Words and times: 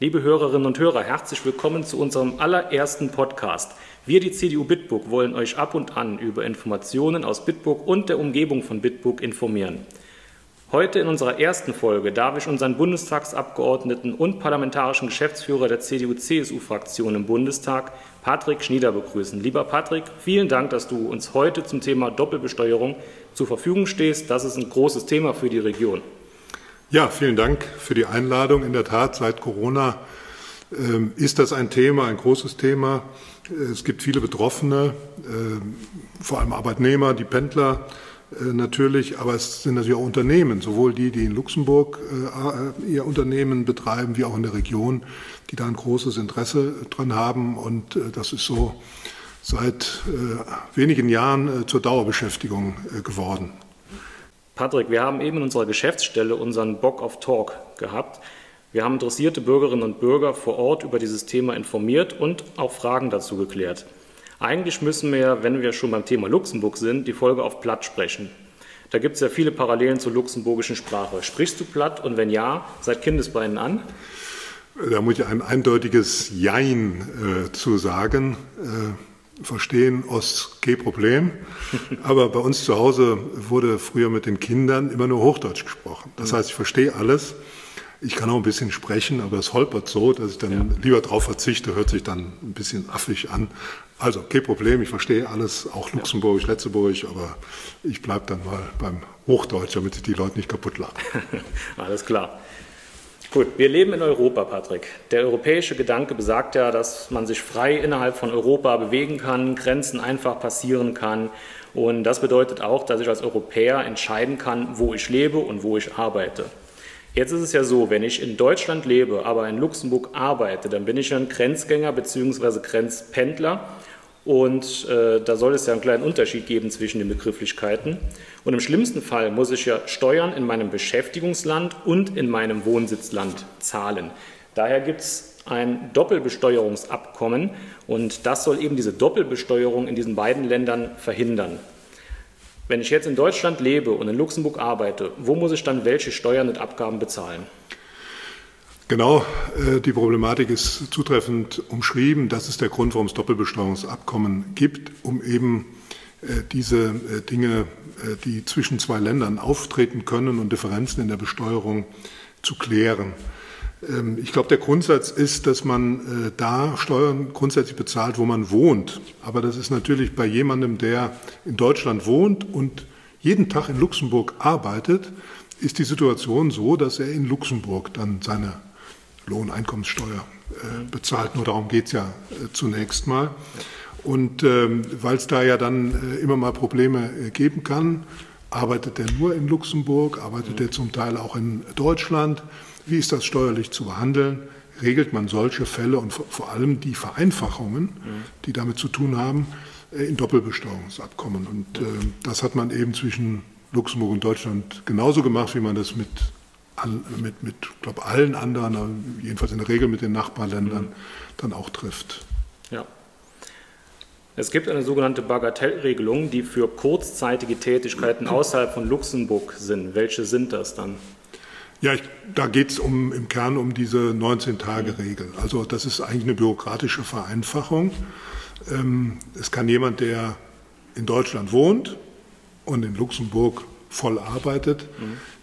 Liebe 0.00 0.22
Hörerinnen 0.22 0.64
und 0.64 0.78
Hörer, 0.78 1.02
herzlich 1.02 1.44
willkommen 1.44 1.82
zu 1.82 1.98
unserem 1.98 2.38
allerersten 2.38 3.08
Podcast. 3.08 3.72
Wir, 4.06 4.20
die 4.20 4.30
CDU 4.30 4.62
Bitburg, 4.62 5.10
wollen 5.10 5.34
euch 5.34 5.58
ab 5.58 5.74
und 5.74 5.96
an 5.96 6.20
über 6.20 6.44
Informationen 6.44 7.24
aus 7.24 7.44
Bitburg 7.44 7.84
und 7.84 8.08
der 8.08 8.20
Umgebung 8.20 8.62
von 8.62 8.80
Bitburg 8.80 9.20
informieren. 9.20 9.84
Heute 10.70 11.00
in 11.00 11.08
unserer 11.08 11.40
ersten 11.40 11.74
Folge 11.74 12.12
darf 12.12 12.38
ich 12.38 12.46
unseren 12.46 12.76
Bundestagsabgeordneten 12.76 14.14
und 14.14 14.38
parlamentarischen 14.38 15.08
Geschäftsführer 15.08 15.66
der 15.66 15.80
CDU-CSU-Fraktion 15.80 17.16
im 17.16 17.26
Bundestag, 17.26 17.90
Patrick 18.22 18.62
Schnieder, 18.62 18.92
begrüßen. 18.92 19.42
Lieber 19.42 19.64
Patrick, 19.64 20.04
vielen 20.20 20.48
Dank, 20.48 20.70
dass 20.70 20.86
du 20.86 21.08
uns 21.08 21.34
heute 21.34 21.64
zum 21.64 21.80
Thema 21.80 22.12
Doppelbesteuerung 22.12 22.94
zur 23.34 23.48
Verfügung 23.48 23.86
stehst. 23.86 24.30
Das 24.30 24.44
ist 24.44 24.58
ein 24.58 24.70
großes 24.70 25.06
Thema 25.06 25.34
für 25.34 25.48
die 25.48 25.58
Region. 25.58 26.02
Ja, 26.90 27.08
vielen 27.08 27.36
Dank 27.36 27.64
für 27.64 27.92
die 27.92 28.06
Einladung. 28.06 28.62
In 28.62 28.72
der 28.72 28.82
Tat, 28.82 29.14
seit 29.14 29.42
Corona 29.42 29.98
ähm, 30.72 31.12
ist 31.16 31.38
das 31.38 31.52
ein 31.52 31.68
Thema, 31.68 32.06
ein 32.06 32.16
großes 32.16 32.56
Thema. 32.56 33.02
Es 33.70 33.84
gibt 33.84 34.02
viele 34.02 34.22
Betroffene, 34.22 34.94
äh, 35.18 36.24
vor 36.24 36.40
allem 36.40 36.54
Arbeitnehmer, 36.54 37.12
die 37.12 37.24
Pendler 37.24 37.86
äh, 38.40 38.54
natürlich, 38.54 39.18
aber 39.18 39.34
es 39.34 39.64
sind 39.64 39.74
natürlich 39.74 39.98
auch 39.98 40.02
Unternehmen, 40.02 40.62
sowohl 40.62 40.94
die, 40.94 41.10
die 41.10 41.26
in 41.26 41.32
Luxemburg 41.32 41.98
äh, 42.10 42.90
ihr 42.90 43.04
Unternehmen 43.04 43.66
betreiben, 43.66 44.16
wie 44.16 44.24
auch 44.24 44.34
in 44.34 44.44
der 44.44 44.54
Region, 44.54 45.02
die 45.50 45.56
da 45.56 45.66
ein 45.66 45.74
großes 45.74 46.16
Interesse 46.16 46.72
dran 46.88 47.14
haben. 47.14 47.58
Und 47.58 47.96
äh, 47.96 48.10
das 48.10 48.32
ist 48.32 48.46
so 48.46 48.74
seit 49.42 50.04
äh, 50.06 50.74
wenigen 50.74 51.10
Jahren 51.10 51.48
äh, 51.64 51.66
zur 51.66 51.82
Dauerbeschäftigung 51.82 52.76
geworden. 53.04 53.52
Patrick, 54.58 54.90
wir 54.90 55.02
haben 55.02 55.20
eben 55.20 55.36
in 55.36 55.44
unserer 55.44 55.66
Geschäftsstelle 55.66 56.34
unseren 56.34 56.80
Bock 56.80 57.00
of 57.00 57.20
Talk 57.20 57.56
gehabt. 57.78 58.18
Wir 58.72 58.82
haben 58.82 58.94
interessierte 58.94 59.40
Bürgerinnen 59.40 59.84
und 59.84 60.00
Bürger 60.00 60.34
vor 60.34 60.58
Ort 60.58 60.82
über 60.82 60.98
dieses 60.98 61.26
Thema 61.26 61.54
informiert 61.54 62.18
und 62.18 62.42
auch 62.56 62.72
Fragen 62.72 63.08
dazu 63.08 63.36
geklärt. 63.36 63.86
Eigentlich 64.40 64.82
müssen 64.82 65.12
wir, 65.12 65.44
wenn 65.44 65.62
wir 65.62 65.72
schon 65.72 65.92
beim 65.92 66.04
Thema 66.04 66.28
Luxemburg 66.28 66.76
sind, 66.76 67.06
die 67.06 67.12
Folge 67.12 67.44
auf 67.44 67.60
Platt 67.60 67.84
sprechen. 67.84 68.30
Da 68.90 68.98
gibt 68.98 69.14
es 69.14 69.20
ja 69.20 69.28
viele 69.28 69.52
Parallelen 69.52 70.00
zur 70.00 70.10
luxemburgischen 70.10 70.74
Sprache. 70.74 71.22
Sprichst 71.22 71.60
du 71.60 71.64
Platt 71.64 72.04
und 72.04 72.16
wenn 72.16 72.28
ja, 72.28 72.66
seit 72.80 73.00
Kindesbeinen 73.00 73.58
an? 73.58 73.80
Da 74.90 75.00
muss 75.00 75.20
ich 75.20 75.24
ein 75.24 75.40
eindeutiges 75.40 76.32
Jein 76.34 77.46
äh, 77.46 77.52
zu 77.52 77.78
sagen. 77.78 78.36
Äh, 78.60 78.66
verstehen 79.42 80.04
aus 80.08 80.58
kein 80.60 80.78
Problem. 80.78 81.30
Aber 82.02 82.28
bei 82.28 82.40
uns 82.40 82.64
zu 82.64 82.76
Hause 82.76 83.18
wurde 83.34 83.78
früher 83.78 84.10
mit 84.10 84.26
den 84.26 84.40
Kindern 84.40 84.90
immer 84.90 85.06
nur 85.06 85.20
Hochdeutsch 85.20 85.64
gesprochen. 85.64 86.12
Das 86.16 86.32
heißt, 86.32 86.50
ich 86.50 86.54
verstehe 86.54 86.94
alles. 86.94 87.34
Ich 88.00 88.14
kann 88.14 88.30
auch 88.30 88.36
ein 88.36 88.42
bisschen 88.42 88.70
sprechen, 88.70 89.20
aber 89.20 89.38
es 89.38 89.52
holpert 89.52 89.88
so, 89.88 90.12
dass 90.12 90.30
ich 90.32 90.38
dann 90.38 90.52
ja. 90.52 90.64
lieber 90.82 91.00
darauf 91.00 91.24
verzichte, 91.24 91.74
hört 91.74 91.90
sich 91.90 92.04
dann 92.04 92.32
ein 92.42 92.52
bisschen 92.52 92.88
affig 92.90 93.30
an. 93.30 93.48
Also, 93.98 94.22
kein 94.22 94.44
Problem, 94.44 94.80
ich 94.82 94.88
verstehe 94.88 95.28
alles, 95.28 95.68
auch 95.72 95.92
Luxemburgisch, 95.92 96.44
ja. 96.44 96.50
Letzteburgisch, 96.50 97.04
aber 97.06 97.36
ich 97.82 98.00
bleibe 98.00 98.26
dann 98.26 98.44
mal 98.44 98.70
beim 98.78 99.00
Hochdeutsch, 99.26 99.74
damit 99.74 99.94
sich 99.94 100.04
die 100.04 100.12
Leute 100.12 100.36
nicht 100.36 100.48
kaputt 100.48 100.78
lachen. 100.78 100.94
alles 101.76 102.04
klar. 102.04 102.38
Gut, 103.30 103.58
wir 103.58 103.68
leben 103.68 103.92
in 103.92 104.00
Europa, 104.00 104.44
Patrick. 104.44 104.86
Der 105.10 105.20
europäische 105.20 105.74
Gedanke 105.74 106.14
besagt 106.14 106.54
ja, 106.54 106.70
dass 106.70 107.10
man 107.10 107.26
sich 107.26 107.42
frei 107.42 107.76
innerhalb 107.76 108.16
von 108.16 108.30
Europa 108.30 108.74
bewegen 108.78 109.18
kann, 109.18 109.54
Grenzen 109.54 110.00
einfach 110.00 110.40
passieren 110.40 110.94
kann. 110.94 111.28
Und 111.74 112.04
das 112.04 112.20
bedeutet 112.20 112.62
auch, 112.62 112.86
dass 112.86 113.02
ich 113.02 113.08
als 113.08 113.20
Europäer 113.20 113.84
entscheiden 113.84 114.38
kann, 114.38 114.78
wo 114.78 114.94
ich 114.94 115.10
lebe 115.10 115.36
und 115.36 115.62
wo 115.62 115.76
ich 115.76 115.94
arbeite. 115.96 116.46
Jetzt 117.12 117.32
ist 117.32 117.42
es 117.42 117.52
ja 117.52 117.64
so, 117.64 117.90
wenn 117.90 118.02
ich 118.02 118.22
in 118.22 118.38
Deutschland 118.38 118.86
lebe, 118.86 119.26
aber 119.26 119.46
in 119.46 119.58
Luxemburg 119.58 120.08
arbeite, 120.14 120.70
dann 120.70 120.86
bin 120.86 120.96
ich 120.96 121.12
ein 121.12 121.28
Grenzgänger 121.28 121.92
bzw. 121.92 122.60
Grenzpendler 122.62 123.68
und 124.28 124.86
äh, 124.90 125.22
da 125.22 125.36
soll 125.36 125.54
es 125.54 125.64
ja 125.64 125.72
einen 125.72 125.80
kleinen 125.80 126.02
Unterschied 126.02 126.46
geben 126.46 126.70
zwischen 126.70 126.98
den 126.98 127.08
Begrifflichkeiten. 127.08 127.96
Und 128.44 128.52
im 128.52 128.60
schlimmsten 128.60 129.00
Fall 129.00 129.30
muss 129.30 129.50
ich 129.50 129.64
ja 129.64 129.80
Steuern 129.86 130.34
in 130.34 130.44
meinem 130.44 130.68
Beschäftigungsland 130.68 131.74
und 131.86 132.14
in 132.14 132.28
meinem 132.28 132.66
Wohnsitzland 132.66 133.46
zahlen. 133.58 134.10
Daher 134.54 134.82
gibt 134.82 135.00
es 135.00 135.36
ein 135.46 135.88
Doppelbesteuerungsabkommen 135.94 137.52
und 137.86 138.26
das 138.26 138.44
soll 138.44 138.62
eben 138.62 138.76
diese 138.76 138.92
Doppelbesteuerung 138.92 139.88
in 139.88 139.94
diesen 139.94 140.14
beiden 140.14 140.44
Ländern 140.44 140.90
verhindern. 140.98 141.58
Wenn 142.68 142.82
ich 142.82 142.90
jetzt 142.90 143.06
in 143.06 143.16
Deutschland 143.16 143.60
lebe 143.60 143.92
und 143.92 144.08
in 144.08 144.18
Luxemburg 144.18 144.58
arbeite, 144.58 145.10
wo 145.16 145.36
muss 145.36 145.52
ich 145.52 145.64
dann 145.64 145.86
welche 145.86 146.12
Steuern 146.12 146.50
und 146.50 146.58
Abgaben 146.58 146.98
bezahlen? 146.98 147.46
Genau, 148.88 149.22
äh, 149.54 149.82
die 149.82 149.92
Problematik 149.92 150.48
ist 150.48 150.90
zutreffend 150.94 151.62
umschrieben. 151.68 152.30
Das 152.30 152.48
ist 152.48 152.62
der 152.62 152.70
Grund, 152.70 152.94
warum 152.94 153.06
es 153.06 153.12
Doppelbesteuerungsabkommen 153.12 154.54
gibt, 154.54 154.92
um 155.02 155.22
eben 155.22 155.66
äh, 156.22 156.42
diese 156.50 156.86
äh, 156.88 157.20
Dinge, 157.20 157.66
die 158.24 158.44
zwischen 158.44 158.78
zwei 158.78 159.00
Ländern 159.00 159.40
auftreten 159.40 160.04
können 160.04 160.38
und 160.38 160.52
Differenzen 160.52 161.02
in 161.02 161.08
der 161.08 161.16
Besteuerung 161.16 161.84
zu 162.42 162.54
klären. 162.54 163.12
Ähm, 163.86 164.16
ich 164.22 164.32
glaube, 164.32 164.48
der 164.48 164.56
Grundsatz 164.56 165.10
ist, 165.10 165.46
dass 165.46 165.64
man 165.64 166.32
da 166.38 166.78
Steuern 166.78 167.34
grundsätzlich 167.34 167.76
bezahlt, 167.76 168.16
wo 168.16 168.24
man 168.24 168.50
wohnt. 168.50 169.02
Aber 169.20 169.42
das 169.42 169.58
ist 169.58 169.70
natürlich 169.70 170.14
bei 170.14 170.24
jemandem, 170.24 170.78
der 170.78 171.14
in 171.44 171.56
Deutschland 171.58 172.06
wohnt 172.06 172.54
und 172.54 172.86
jeden 173.20 173.50
Tag 173.50 173.68
in 173.68 173.78
Luxemburg 173.78 174.34
arbeitet, 174.38 175.12
ist 175.60 175.78
die 175.78 175.84
Situation 175.84 176.50
so, 176.50 176.76
dass 176.76 177.00
er 177.00 177.10
in 177.10 177.26
Luxemburg 177.28 177.92
dann 177.92 178.20
seine 178.22 178.54
Lohneinkommenssteuer 179.28 180.24
äh, 180.50 180.84
bezahlt. 180.90 181.36
Nur 181.36 181.44
darum 181.44 181.68
geht 181.68 181.86
es 181.86 181.92
ja 181.92 182.12
äh, 182.30 182.52
zunächst 182.52 183.06
mal. 183.06 183.30
Und 184.04 184.42
ähm, 184.42 184.82
weil 185.02 185.16
es 185.16 185.26
da 185.26 185.42
ja 185.42 185.56
dann 185.56 186.14
äh, 186.14 186.16
immer 186.16 186.36
mal 186.36 186.52
Probleme 186.52 187.10
äh, 187.10 187.30
geben 187.30 187.64
kann, 187.64 188.04
arbeitet 188.50 188.98
er 188.98 189.06
nur 189.18 189.34
in 189.34 189.48
Luxemburg, 189.48 190.18
arbeitet 190.22 190.60
er 190.60 190.70
zum 190.70 190.92
Teil 190.92 191.16
auch 191.16 191.36
in 191.36 191.64
Deutschland. 191.74 192.42
Wie 192.86 192.96
ist 192.96 193.12
das 193.12 193.24
steuerlich 193.24 193.70
zu 193.70 193.84
behandeln? 193.84 194.40
Regelt 194.80 195.12
man 195.12 195.28
solche 195.28 195.66
Fälle 195.66 195.98
und 195.98 196.12
vor 196.12 196.50
allem 196.50 196.80
die 196.80 196.94
Vereinfachungen, 196.94 197.90
die 198.44 198.52
damit 198.52 198.78
zu 198.78 198.88
tun 198.88 199.16
haben, 199.16 199.46
äh, 199.92 200.04
in 200.04 200.16
Doppelbesteuerungsabkommen? 200.16 201.46
Und 201.46 201.80
äh, 201.80 201.84
das 202.22 202.42
hat 202.42 202.54
man 202.54 202.70
eben 202.70 202.94
zwischen 202.94 203.42
Luxemburg 203.72 204.12
und 204.12 204.24
Deutschland 204.24 204.82
genauso 204.86 205.22
gemacht, 205.22 205.54
wie 205.54 205.60
man 205.60 205.74
das 205.74 205.96
mit 205.96 206.08
mit, 207.16 207.42
mit 207.42 207.54
glaube 207.82 208.04
allen 208.04 208.34
anderen, 208.34 209.20
jedenfalls 209.22 209.52
in 209.52 209.58
der 209.58 209.68
Regel 209.68 209.88
mit 209.88 210.02
den 210.02 210.12
Nachbarländern, 210.12 210.84
mhm. 210.84 210.92
dann 211.36 211.52
auch 211.52 211.70
trifft. 211.70 212.24
Ja. 212.70 212.84
Es 214.36 214.50
gibt 214.52 214.68
eine 214.68 214.82
sogenannte 214.82 215.20
Bagatellregelung, 215.20 216.30
die 216.30 216.42
für 216.42 216.68
kurzzeitige 216.68 217.58
Tätigkeiten 217.58 218.26
außerhalb 218.28 218.72
von 218.72 218.88
Luxemburg 218.88 219.54
sind. 219.56 219.94
Welche 219.94 220.24
sind 220.24 220.52
das 220.52 220.74
dann? 220.74 220.94
Ja, 221.80 221.94
ich, 221.94 222.02
da 222.34 222.46
geht 222.46 222.70
es 222.70 222.78
um, 222.78 223.12
im 223.12 223.28
Kern 223.28 223.56
um 223.56 223.72
diese 223.72 223.98
19-Tage-Regel. 223.98 225.32
Also 225.40 225.64
das 225.64 225.86
ist 225.86 226.00
eigentlich 226.00 226.24
eine 226.24 226.34
bürokratische 226.34 227.04
Vereinfachung. 227.04 227.92
Ähm, 228.70 229.18
es 229.38 229.50
kann 229.50 229.68
jemand, 229.68 230.00
der 230.00 230.36
in 230.96 231.06
Deutschland 231.06 231.52
wohnt 231.52 231.96
und 232.64 232.84
in 232.84 232.96
Luxemburg 232.96 233.64
voll 233.88 234.18
arbeitet, 234.18 234.88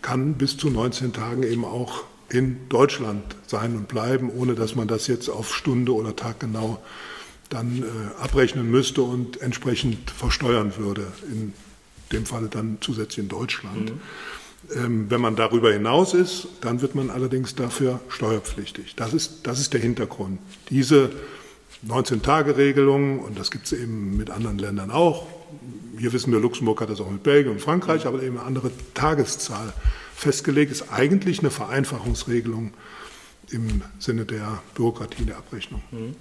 kann 0.01 0.35
bis 0.35 0.57
zu 0.57 0.69
19 0.69 1.13
Tagen 1.13 1.43
eben 1.43 1.65
auch 1.65 2.03
in 2.29 2.67
Deutschland 2.69 3.23
sein 3.47 3.75
und 3.75 3.87
bleiben, 3.87 4.29
ohne 4.29 4.55
dass 4.55 4.75
man 4.75 4.87
das 4.87 5.07
jetzt 5.07 5.29
auf 5.29 5.53
Stunde 5.53 5.93
oder 5.93 6.15
Tag 6.15 6.39
genau 6.39 6.81
dann 7.49 7.83
äh, 7.83 8.21
abrechnen 8.23 8.69
müsste 8.69 9.03
und 9.03 9.41
entsprechend 9.41 10.09
versteuern 10.09 10.73
würde. 10.77 11.07
In 11.31 11.53
dem 12.11 12.25
Falle 12.25 12.47
dann 12.47 12.77
zusätzlich 12.81 13.19
in 13.19 13.29
Deutschland. 13.29 13.91
Mhm. 13.91 13.99
Ähm, 14.75 15.05
wenn 15.09 15.21
man 15.21 15.35
darüber 15.35 15.71
hinaus 15.71 16.13
ist, 16.13 16.47
dann 16.61 16.81
wird 16.81 16.95
man 16.95 17.09
allerdings 17.09 17.55
dafür 17.55 17.99
steuerpflichtig. 18.09 18.95
Das 18.95 19.13
ist, 19.13 19.45
das 19.47 19.59
ist 19.59 19.73
der 19.73 19.81
Hintergrund. 19.81 20.39
Diese 20.69 21.11
19-Tage-Regelung, 21.87 23.19
und 23.19 23.37
das 23.37 23.51
gibt 23.51 23.65
es 23.67 23.73
eben 23.73 24.17
mit 24.17 24.31
anderen 24.31 24.57
Ländern 24.57 24.89
auch, 24.89 25.27
hier 25.97 26.13
wissen 26.13 26.31
wir, 26.31 26.39
Luxemburg 26.39 26.81
hat 26.81 26.89
das 26.89 27.01
auch 27.01 27.09
mit 27.09 27.23
Belgien 27.23 27.53
und 27.53 27.59
Frankreich, 27.59 28.05
aber 28.05 28.21
eben 28.21 28.37
eine 28.37 28.45
andere 28.45 28.71
Tageszahl 28.93 29.73
festgelegt, 30.15 30.71
ist 30.71 30.91
eigentlich 30.91 31.39
eine 31.39 31.51
Vereinfachungsregelung 31.51 32.73
im 33.51 33.81
Sinne 33.99 34.25
der 34.25 34.59
Bürokratie 34.73 35.25
der 35.25 35.37
Abrechnung. 35.37 35.81
Mhm. 35.91 36.15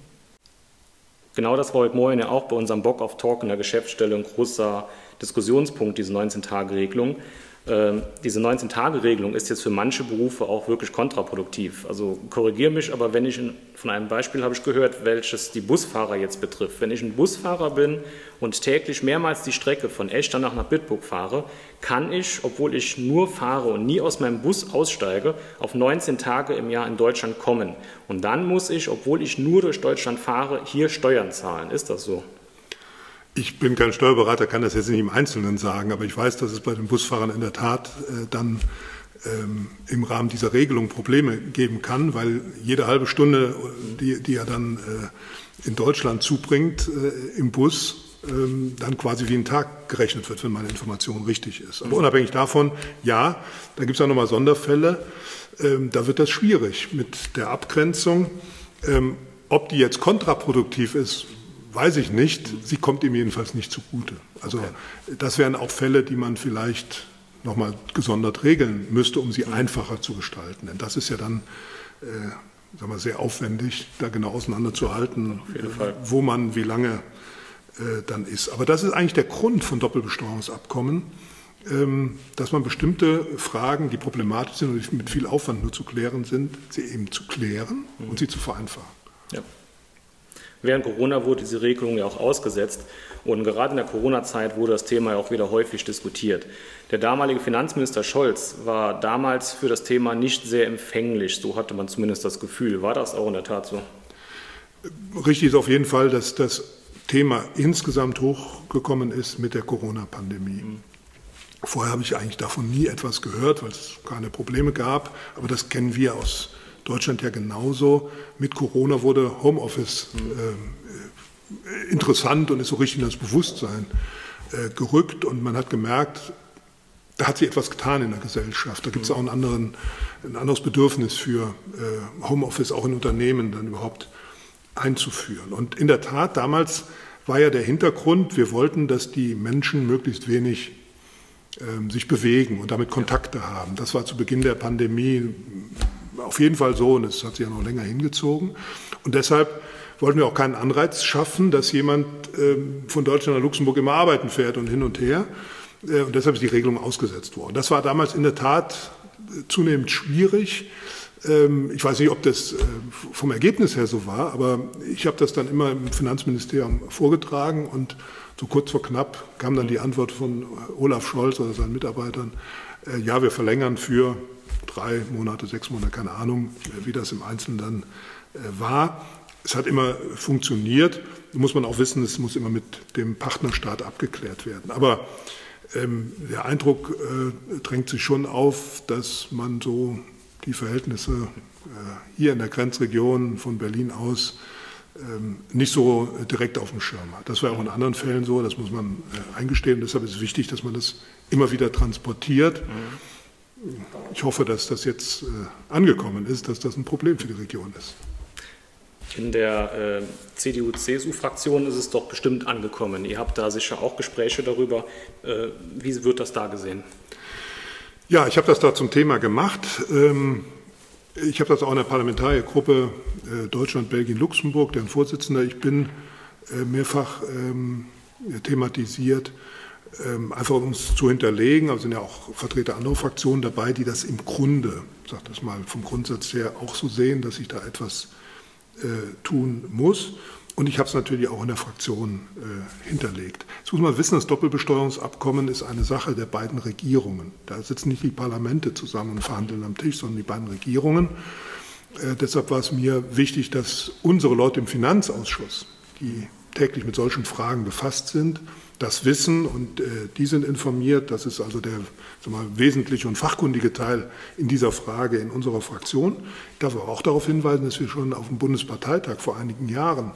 Genau 1.35 1.57
das 1.57 1.73
war 1.73 1.81
heute 1.81 1.95
Morgen 1.95 2.19
ja 2.19 2.29
auch 2.29 2.47
bei 2.47 2.55
unserem 2.55 2.81
Bock 2.81 3.01
auf 3.01 3.17
Talk 3.17 3.41
in 3.43 3.49
der 3.49 3.57
Geschäftsstelle 3.57 4.15
ein 4.15 4.23
großer 4.23 4.87
Diskussionspunkt, 5.21 5.97
diese 5.97 6.13
19-Tage-Regelung. 6.13 7.17
Ähm, 7.67 8.03
diese 8.23 8.39
19-Tage-Regelung 8.39 9.33
ist 9.33 9.49
jetzt 9.49 9.63
für 9.63 9.71
manche 9.71 10.03
Berufe 10.03 10.45
auch 10.45 10.67
wirklich 10.67 10.91
kontraproduktiv. 10.91 11.87
Also 11.87 12.19
korrigiere 12.29 12.69
mich, 12.69 12.93
aber 12.93 13.13
wenn 13.13 13.25
ich 13.25 13.39
von 13.73 13.89
einem 13.89 14.07
Beispiel 14.07 14.43
habe 14.43 14.53
ich 14.53 14.63
gehört, 14.63 15.03
welches 15.03 15.51
die 15.51 15.61
Busfahrer 15.61 16.15
jetzt 16.15 16.41
betrifft. 16.41 16.79
Wenn 16.79 16.91
ich 16.91 17.01
ein 17.01 17.13
Busfahrer 17.13 17.71
bin 17.71 17.99
und 18.39 18.61
täglich 18.61 19.01
mehrmals 19.01 19.41
die 19.41 19.51
Strecke 19.51 19.89
von 19.89 20.09
Echternach 20.09 20.53
nach 20.53 20.65
Bitburg 20.65 21.03
fahre, 21.03 21.45
kann 21.81 22.13
ich, 22.13 22.39
obwohl 22.43 22.75
ich 22.75 22.99
nur 22.99 23.27
fahre 23.27 23.69
und 23.69 23.87
nie 23.87 23.99
aus 23.99 24.19
meinem 24.19 24.43
Bus 24.43 24.71
aussteige, 24.71 25.33
auf 25.57 25.73
19 25.73 26.19
Tage 26.19 26.53
im 26.53 26.69
Jahr 26.69 26.85
in 26.87 26.97
Deutschland 26.97 27.39
kommen. 27.39 27.75
Und 28.07 28.23
dann 28.23 28.45
muss 28.45 28.69
ich, 28.69 28.89
obwohl 28.89 29.23
ich 29.23 29.39
nur 29.39 29.61
durch 29.61 29.81
Deutschland 29.81 30.19
fahre, 30.19 30.61
hier 30.65 30.87
Steuern 30.87 31.31
zahlen. 31.31 31.71
Ist 31.71 31.89
das 31.89 32.03
so? 32.03 32.23
Ich 33.37 33.59
bin 33.59 33.75
kein 33.75 33.91
Steuerberater, 33.91 34.47
kann 34.47 34.61
das 34.61 34.75
jetzt 34.75 34.87
nicht 34.87 34.99
im 34.99 35.09
Einzelnen 35.09 35.57
sagen, 35.57 35.91
aber 35.91 36.05
ich 36.05 36.15
weiß, 36.15 36.37
dass 36.37 36.53
es 36.53 36.61
bei 36.61 36.73
den 36.73 36.87
Busfahrern 36.87 37.29
in 37.29 37.41
der 37.41 37.51
Tat 37.51 37.91
äh, 38.07 38.27
dann 38.29 38.61
ähm, 39.25 39.67
im 39.87 40.05
Rahmen 40.05 40.29
dieser 40.29 40.53
Regelung 40.53 40.87
Probleme 40.87 41.35
geben 41.37 41.81
kann, 41.81 42.13
weil 42.13 42.39
jede 42.63 42.87
halbe 42.87 43.07
Stunde, 43.07 43.53
die, 43.99 44.23
die 44.23 44.35
er 44.35 44.45
dann 44.45 44.77
äh, 44.77 45.67
in 45.67 45.75
Deutschland 45.75 46.23
zubringt 46.23 46.87
äh, 46.87 47.37
im 47.37 47.51
Bus, 47.51 48.19
ähm, 48.25 48.77
dann 48.79 48.97
quasi 48.97 49.27
wie 49.27 49.35
ein 49.35 49.43
Tag 49.43 49.89
gerechnet 49.89 50.29
wird, 50.29 50.41
wenn 50.45 50.53
meine 50.53 50.69
Information 50.69 51.25
richtig 51.25 51.59
ist. 51.59 51.83
Aber 51.83 51.97
unabhängig 51.97 52.31
davon, 52.31 52.71
ja, 53.03 53.43
da 53.75 53.83
gibt 53.83 53.97
es 53.97 54.01
auch 54.01 54.07
nochmal 54.07 54.27
Sonderfälle. 54.27 55.05
Ähm, 55.59 55.89
da 55.91 56.07
wird 56.07 56.19
das 56.19 56.29
schwierig 56.29 56.93
mit 56.93 57.35
der 57.35 57.49
Abgrenzung. 57.49 58.31
Ähm, 58.87 59.17
ob 59.49 59.67
die 59.69 59.77
jetzt 59.77 59.99
kontraproduktiv 59.99 60.95
ist, 60.95 61.27
Weiß 61.75 61.97
ich 61.97 62.11
nicht. 62.11 62.51
Sie 62.63 62.77
kommt 62.77 63.03
ihm 63.03 63.15
jedenfalls 63.15 63.53
nicht 63.53 63.71
zugute. 63.71 64.15
Also 64.41 64.59
okay. 64.59 64.69
das 65.17 65.37
wären 65.37 65.55
auch 65.55 65.69
Fälle, 65.69 66.03
die 66.03 66.15
man 66.15 66.37
vielleicht 66.37 67.05
nochmal 67.43 67.73
gesondert 67.93 68.43
regeln 68.43 68.87
müsste, 68.89 69.19
um 69.19 69.31
sie 69.31 69.45
einfacher 69.45 70.01
zu 70.01 70.15
gestalten. 70.15 70.67
Denn 70.67 70.77
das 70.77 70.97
ist 70.97 71.09
ja 71.09 71.17
dann 71.17 71.43
äh, 72.01 72.29
sagen 72.79 72.91
wir, 72.91 72.99
sehr 72.99 73.19
aufwendig, 73.19 73.87
da 73.99 74.09
genau 74.09 74.29
auseinanderzuhalten, 74.29 75.41
wo 76.03 76.21
man 76.21 76.55
wie 76.55 76.63
lange 76.63 77.01
äh, 77.77 78.01
dann 78.05 78.25
ist. 78.25 78.49
Aber 78.49 78.65
das 78.65 78.83
ist 78.83 78.91
eigentlich 78.91 79.13
der 79.13 79.23
Grund 79.23 79.63
von 79.63 79.79
Doppelbesteuerungsabkommen, 79.79 81.03
ähm, 81.69 82.19
dass 82.35 82.51
man 82.51 82.63
bestimmte 82.63 83.25
Fragen, 83.37 83.89
die 83.89 83.97
problematisch 83.97 84.57
sind 84.57 84.71
und 84.71 84.93
mit 84.93 85.09
viel 85.09 85.25
Aufwand 85.25 85.63
nur 85.63 85.71
zu 85.71 85.83
klären 85.83 86.23
sind, 86.23 86.57
sie 86.69 86.81
eben 86.81 87.11
zu 87.11 87.27
klären 87.27 87.85
mhm. 87.99 88.09
und 88.09 88.19
sie 88.19 88.27
zu 88.27 88.39
vereinfachen. 88.39 88.87
Ja. 89.31 89.41
Während 90.65 90.83
Corona 90.83 91.25
wurde 91.25 91.41
diese 91.41 91.61
Regelung 91.61 91.97
ja 91.97 92.05
auch 92.05 92.19
ausgesetzt 92.19 92.81
und 93.23 93.43
gerade 93.43 93.71
in 93.71 93.77
der 93.77 93.85
Corona-Zeit 93.85 94.57
wurde 94.57 94.73
das 94.73 94.85
Thema 94.85 95.11
ja 95.11 95.17
auch 95.17 95.31
wieder 95.31 95.51
häufig 95.51 95.83
diskutiert. 95.83 96.45
Der 96.91 96.99
damalige 96.99 97.39
Finanzminister 97.39 98.03
Scholz 98.03 98.55
war 98.65 98.99
damals 98.99 99.53
für 99.53 99.67
das 99.67 99.83
Thema 99.83 100.15
nicht 100.15 100.45
sehr 100.45 100.67
empfänglich, 100.67 101.37
so 101.37 101.55
hatte 101.55 101.73
man 101.73 101.87
zumindest 101.87 102.23
das 102.25 102.39
Gefühl. 102.39 102.81
War 102.81 102.93
das 102.93 103.15
auch 103.15 103.27
in 103.27 103.33
der 103.33 103.43
Tat 103.43 103.65
so? 103.65 103.81
Richtig 105.25 105.49
ist 105.49 105.55
auf 105.55 105.67
jeden 105.67 105.85
Fall, 105.85 106.09
dass 106.09 106.35
das 106.35 106.63
Thema 107.07 107.43
insgesamt 107.55 108.21
hochgekommen 108.21 109.11
ist 109.11 109.39
mit 109.39 109.53
der 109.53 109.61
Corona-Pandemie. 109.61 110.63
Mhm. 110.63 110.79
Vorher 111.63 111.91
habe 111.91 112.03
ich 112.03 112.15
eigentlich 112.15 112.37
davon 112.37 112.69
nie 112.69 112.87
etwas 112.87 113.21
gehört, 113.21 113.63
weil 113.63 113.71
es 113.71 113.97
keine 114.07 114.29
Probleme 114.29 114.71
gab, 114.71 115.15
aber 115.35 115.47
das 115.47 115.69
kennen 115.69 115.95
wir 115.95 116.15
aus 116.15 116.49
Deutschland 116.85 117.21
ja 117.21 117.29
genauso. 117.29 118.09
Mit 118.39 118.55
Corona 118.55 119.01
wurde 119.01 119.43
Homeoffice 119.43 120.09
äh, 120.13 121.91
interessant 121.91 122.51
und 122.51 122.59
ist 122.59 122.69
so 122.69 122.75
richtig 122.75 122.99
in 122.99 123.05
das 123.05 123.17
Bewusstsein 123.17 123.85
äh, 124.51 124.69
gerückt. 124.69 125.25
Und 125.25 125.43
man 125.43 125.57
hat 125.57 125.69
gemerkt, 125.69 126.33
da 127.17 127.27
hat 127.27 127.37
sich 127.37 127.47
etwas 127.47 127.69
getan 127.69 128.01
in 128.01 128.11
der 128.11 128.19
Gesellschaft. 128.19 128.85
Da 128.85 128.91
gibt 128.91 129.05
es 129.05 129.11
auch 129.11 129.19
einen 129.19 129.29
anderen, 129.29 129.75
ein 130.23 130.35
anderes 130.35 130.61
Bedürfnis 130.61 131.15
für 131.15 131.53
äh, 131.77 132.23
Homeoffice 132.27 132.71
auch 132.71 132.85
in 132.85 132.93
Unternehmen 132.93 133.51
dann 133.51 133.67
überhaupt 133.67 134.09
einzuführen. 134.75 135.53
Und 135.53 135.75
in 135.75 135.87
der 135.87 136.01
Tat, 136.01 136.37
damals 136.37 136.85
war 137.25 137.39
ja 137.39 137.49
der 137.49 137.63
Hintergrund, 137.63 138.37
wir 138.37 138.51
wollten, 138.51 138.87
dass 138.87 139.11
die 139.11 139.33
Menschen 139.33 139.87
möglichst 139.87 140.27
wenig 140.27 140.73
ähm, 141.61 141.89
sich 141.89 142.07
bewegen 142.07 142.59
und 142.59 142.71
damit 142.71 142.89
Kontakte 142.91 143.47
haben. 143.47 143.75
Das 143.75 143.93
war 143.93 144.05
zu 144.05 144.17
Beginn 144.17 144.41
der 144.41 144.55
Pandemie 144.55 145.33
auf 146.35 146.39
jeden 146.41 146.55
Fall 146.55 146.75
so 146.75 146.95
und 146.95 147.05
es 147.05 147.23
hat 147.23 147.37
sich 147.37 147.45
ja 147.47 147.49
noch 147.49 147.63
länger 147.63 147.83
hingezogen. 147.83 148.57
Und 149.05 149.15
deshalb 149.15 149.61
wollten 149.99 150.19
wir 150.19 150.25
auch 150.25 150.33
keinen 150.33 150.53
Anreiz 150.53 151.01
schaffen, 151.01 151.49
dass 151.49 151.71
jemand 151.71 152.05
ähm, 152.37 152.83
von 152.89 153.05
Deutschland 153.05 153.37
nach 153.37 153.43
Luxemburg 153.43 153.77
immer 153.77 153.93
arbeiten 153.93 154.27
fährt 154.27 154.57
und 154.57 154.67
hin 154.67 154.83
und 154.83 154.99
her. 154.99 155.25
Äh, 155.87 156.01
und 156.01 156.13
deshalb 156.13 156.35
ist 156.35 156.41
die 156.41 156.47
Regelung 156.47 156.77
ausgesetzt 156.77 157.37
worden. 157.37 157.53
Das 157.53 157.71
war 157.71 157.81
damals 157.81 158.15
in 158.15 158.23
der 158.23 158.35
Tat 158.35 158.91
äh, 159.29 159.43
zunehmend 159.47 159.89
schwierig. 159.89 160.69
Ähm, 161.23 161.71
ich 161.73 161.85
weiß 161.85 161.99
nicht, 161.99 162.09
ob 162.09 162.21
das 162.21 162.51
äh, 162.51 162.57
vom 163.13 163.31
Ergebnis 163.31 163.77
her 163.77 163.87
so 163.87 164.05
war, 164.05 164.33
aber 164.33 164.59
ich 164.93 165.07
habe 165.07 165.15
das 165.15 165.31
dann 165.31 165.49
immer 165.49 165.71
im 165.71 165.87
Finanzministerium 165.87 166.81
vorgetragen 166.89 167.65
und 167.65 167.95
so 168.37 168.45
kurz 168.47 168.71
vor 168.71 168.81
knapp 168.81 169.23
kam 169.37 169.55
dann 169.55 169.69
die 169.69 169.79
Antwort 169.79 170.11
von 170.11 170.45
Olaf 170.77 171.07
Scholz 171.07 171.39
oder 171.39 171.53
seinen 171.53 171.71
Mitarbeitern, 171.71 172.33
ja, 173.01 173.23
wir 173.23 173.31
verlängern 173.31 173.77
für 173.77 174.17
drei 174.65 175.01
Monate, 175.11 175.47
sechs 175.47 175.69
Monate, 175.69 175.91
keine 175.91 176.11
Ahnung, 176.11 176.49
wie 176.83 176.91
das 176.91 177.11
im 177.11 177.23
Einzelnen 177.23 177.57
dann 177.57 177.83
äh, 178.33 178.59
war. 178.59 179.05
Es 179.43 179.55
hat 179.55 179.67
immer 179.67 179.95
funktioniert. 180.15 180.99
Da 181.31 181.39
muss 181.39 181.53
man 181.53 181.65
auch 181.65 181.77
wissen, 181.77 182.03
es 182.03 182.17
muss 182.17 182.35
immer 182.35 182.49
mit 182.49 182.63
dem 182.97 183.15
Partnerstaat 183.15 183.83
abgeklärt 183.83 184.45
werden. 184.45 184.71
Aber 184.71 185.07
ähm, 185.75 186.11
der 186.31 186.45
Eindruck 186.45 186.95
äh, 186.99 187.59
drängt 187.61 187.89
sich 187.89 188.03
schon 188.03 188.25
auf, 188.25 188.83
dass 188.87 189.27
man 189.31 189.61
so 189.61 189.99
die 190.45 190.53
Verhältnisse 190.53 191.11
äh, 191.11 191.67
hier 192.17 192.33
in 192.33 192.39
der 192.39 192.47
Grenzregion 192.47 193.37
von 193.37 193.57
Berlin 193.57 193.91
aus 193.91 194.39
ähm, 194.99 195.37
nicht 195.51 195.71
so 195.71 196.17
direkt 196.31 196.57
auf 196.57 196.71
dem 196.71 196.81
Schirm 196.81 197.15
hat. 197.17 197.29
Das 197.29 197.43
war 197.43 197.51
auch 197.51 197.59
in 197.59 197.67
anderen 197.67 197.93
Fällen 197.93 198.23
so, 198.23 198.41
das 198.41 198.57
muss 198.57 198.71
man 198.71 198.97
äh, 199.13 199.39
eingestehen. 199.39 199.81
Deshalb 199.81 200.03
ist 200.05 200.15
es 200.15 200.21
wichtig, 200.21 200.47
dass 200.47 200.63
man 200.63 200.73
das 200.73 201.01
immer 201.29 201.51
wieder 201.51 201.71
transportiert. 201.71 202.61
Mhm 202.67 203.14
ich 204.13 204.23
hoffe, 204.23 204.45
dass 204.45 204.67
das 204.67 204.83
jetzt 204.85 205.23
äh, 205.23 205.25
angekommen 205.69 206.25
ist, 206.27 206.47
dass 206.47 206.59
das 206.59 206.77
ein 206.77 206.85
Problem 206.85 207.17
für 207.17 207.27
die 207.27 207.33
Region 207.33 207.73
ist. 207.77 207.95
In 209.17 209.31
der 209.31 210.01
äh, 210.01 210.03
CDU-CSU-Fraktion 210.35 211.67
ist 211.67 211.75
es 211.75 211.89
doch 211.89 212.07
bestimmt 212.07 212.47
angekommen. 212.47 213.05
Ihr 213.05 213.17
habt 213.17 213.37
da 213.37 213.49
sicher 213.49 213.81
auch 213.81 213.95
Gespräche 213.95 214.43
darüber. 214.43 214.85
Äh, 215.23 215.47
wie 215.75 216.03
wird 216.03 216.19
das 216.19 216.33
da 216.33 216.47
gesehen? 216.47 216.83
Ja, 218.09 218.27
ich 218.27 218.37
habe 218.37 218.47
das 218.47 218.59
da 218.59 218.75
zum 218.75 218.91
Thema 218.91 219.17
gemacht. 219.17 219.65
Ähm, 219.89 220.45
ich 221.15 221.39
habe 221.39 221.47
das 221.47 221.63
auch 221.63 221.71
in 221.71 221.77
der 221.77 221.85
Parlamentariergruppe 221.85 222.89
äh, 223.25 223.47
Deutschland, 223.47 223.89
Belgien, 223.89 224.17
Luxemburg, 224.17 224.73
deren 224.73 224.89
Vorsitzender 224.89 225.43
ich 225.43 225.59
bin, 225.59 225.89
äh, 226.51 226.65
mehrfach 226.65 227.21
ähm, 227.23 227.85
thematisiert. 228.43 229.31
Ähm, 230.03 230.33
einfach 230.33 230.55
um 230.55 230.71
es 230.71 230.95
zu 230.95 231.09
hinterlegen, 231.09 231.69
also 231.69 231.83
sind 231.83 231.93
ja 231.93 231.99
auch 231.99 232.33
Vertreter 232.33 232.75
anderer 232.75 232.95
Fraktionen 232.95 233.41
dabei, 233.41 233.71
die 233.71 233.85
das 233.85 234.03
im 234.03 234.17
Grunde, 234.17 234.83
sag 235.09 235.23
das 235.25 235.41
mal 235.41 235.59
vom 235.65 235.83
Grundsatz 235.83 236.33
her, 236.33 236.53
auch 236.61 236.75
so 236.75 236.87
sehen, 236.87 237.21
dass 237.21 237.35
sich 237.35 237.47
da 237.47 237.65
etwas 237.65 238.09
äh, 238.81 238.87
tun 239.23 239.65
muss. 239.71 240.13
Und 240.55 240.67
ich 240.67 240.79
habe 240.79 240.87
es 240.87 240.93
natürlich 240.93 241.27
auch 241.27 241.41
in 241.41 241.49
der 241.49 241.57
Fraktion 241.57 242.21
äh, 242.37 242.89
hinterlegt. 242.89 243.45
Jetzt 243.59 243.73
muss 243.73 243.81
man 243.81 243.97
wissen, 243.97 244.15
das 244.15 244.25
Doppelbesteuerungsabkommen 244.27 245.49
ist 245.49 245.63
eine 245.63 245.83
Sache 245.83 246.15
der 246.15 246.25
beiden 246.25 246.59
Regierungen. 246.59 247.33
Da 247.45 247.61
sitzen 247.61 247.89
nicht 247.89 248.03
die 248.03 248.11
Parlamente 248.11 248.73
zusammen 248.73 249.11
und 249.11 249.21
verhandeln 249.21 249.63
am 249.63 249.77
Tisch, 249.77 249.97
sondern 249.97 250.17
die 250.17 250.23
beiden 250.23 250.47
Regierungen. 250.47 251.09
Äh, 252.01 252.15
deshalb 252.15 252.51
war 252.51 252.59
es 252.59 252.71
mir 252.71 253.17
wichtig, 253.17 253.49
dass 253.49 253.91
unsere 254.01 254.33
Leute 254.33 254.61
im 254.61 254.67
Finanzausschuss, 254.67 255.67
die 255.99 256.27
täglich 256.53 256.85
mit 256.85 256.95
solchen 256.95 257.25
Fragen 257.25 257.65
befasst 257.65 258.09
sind, 258.09 258.39
das 258.79 259.05
wissen 259.05 259.45
und 259.45 259.79
äh, 259.79 259.83
die 260.17 260.25
sind 260.25 260.43
informiert. 260.43 261.11
Das 261.11 261.25
ist 261.25 261.39
also 261.41 261.59
der 261.59 261.79
mal, 262.25 262.45
wesentliche 262.55 263.07
und 263.07 263.17
fachkundige 263.17 263.73
Teil 263.73 264.09
in 264.37 264.47
dieser 264.47 264.71
Frage 264.71 265.17
in 265.17 265.31
unserer 265.31 265.61
Fraktion. 265.61 266.17
Ich 266.53 266.59
darf 266.59 266.75
aber 266.75 266.89
auch 266.89 267.01
darauf 267.01 267.25
hinweisen, 267.25 267.65
dass 267.65 267.79
wir 267.79 267.87
schon 267.87 268.13
auf 268.13 268.27
dem 268.27 268.37
Bundesparteitag 268.37 269.19
vor 269.19 269.37
einigen 269.37 269.69
Jahren 269.69 270.11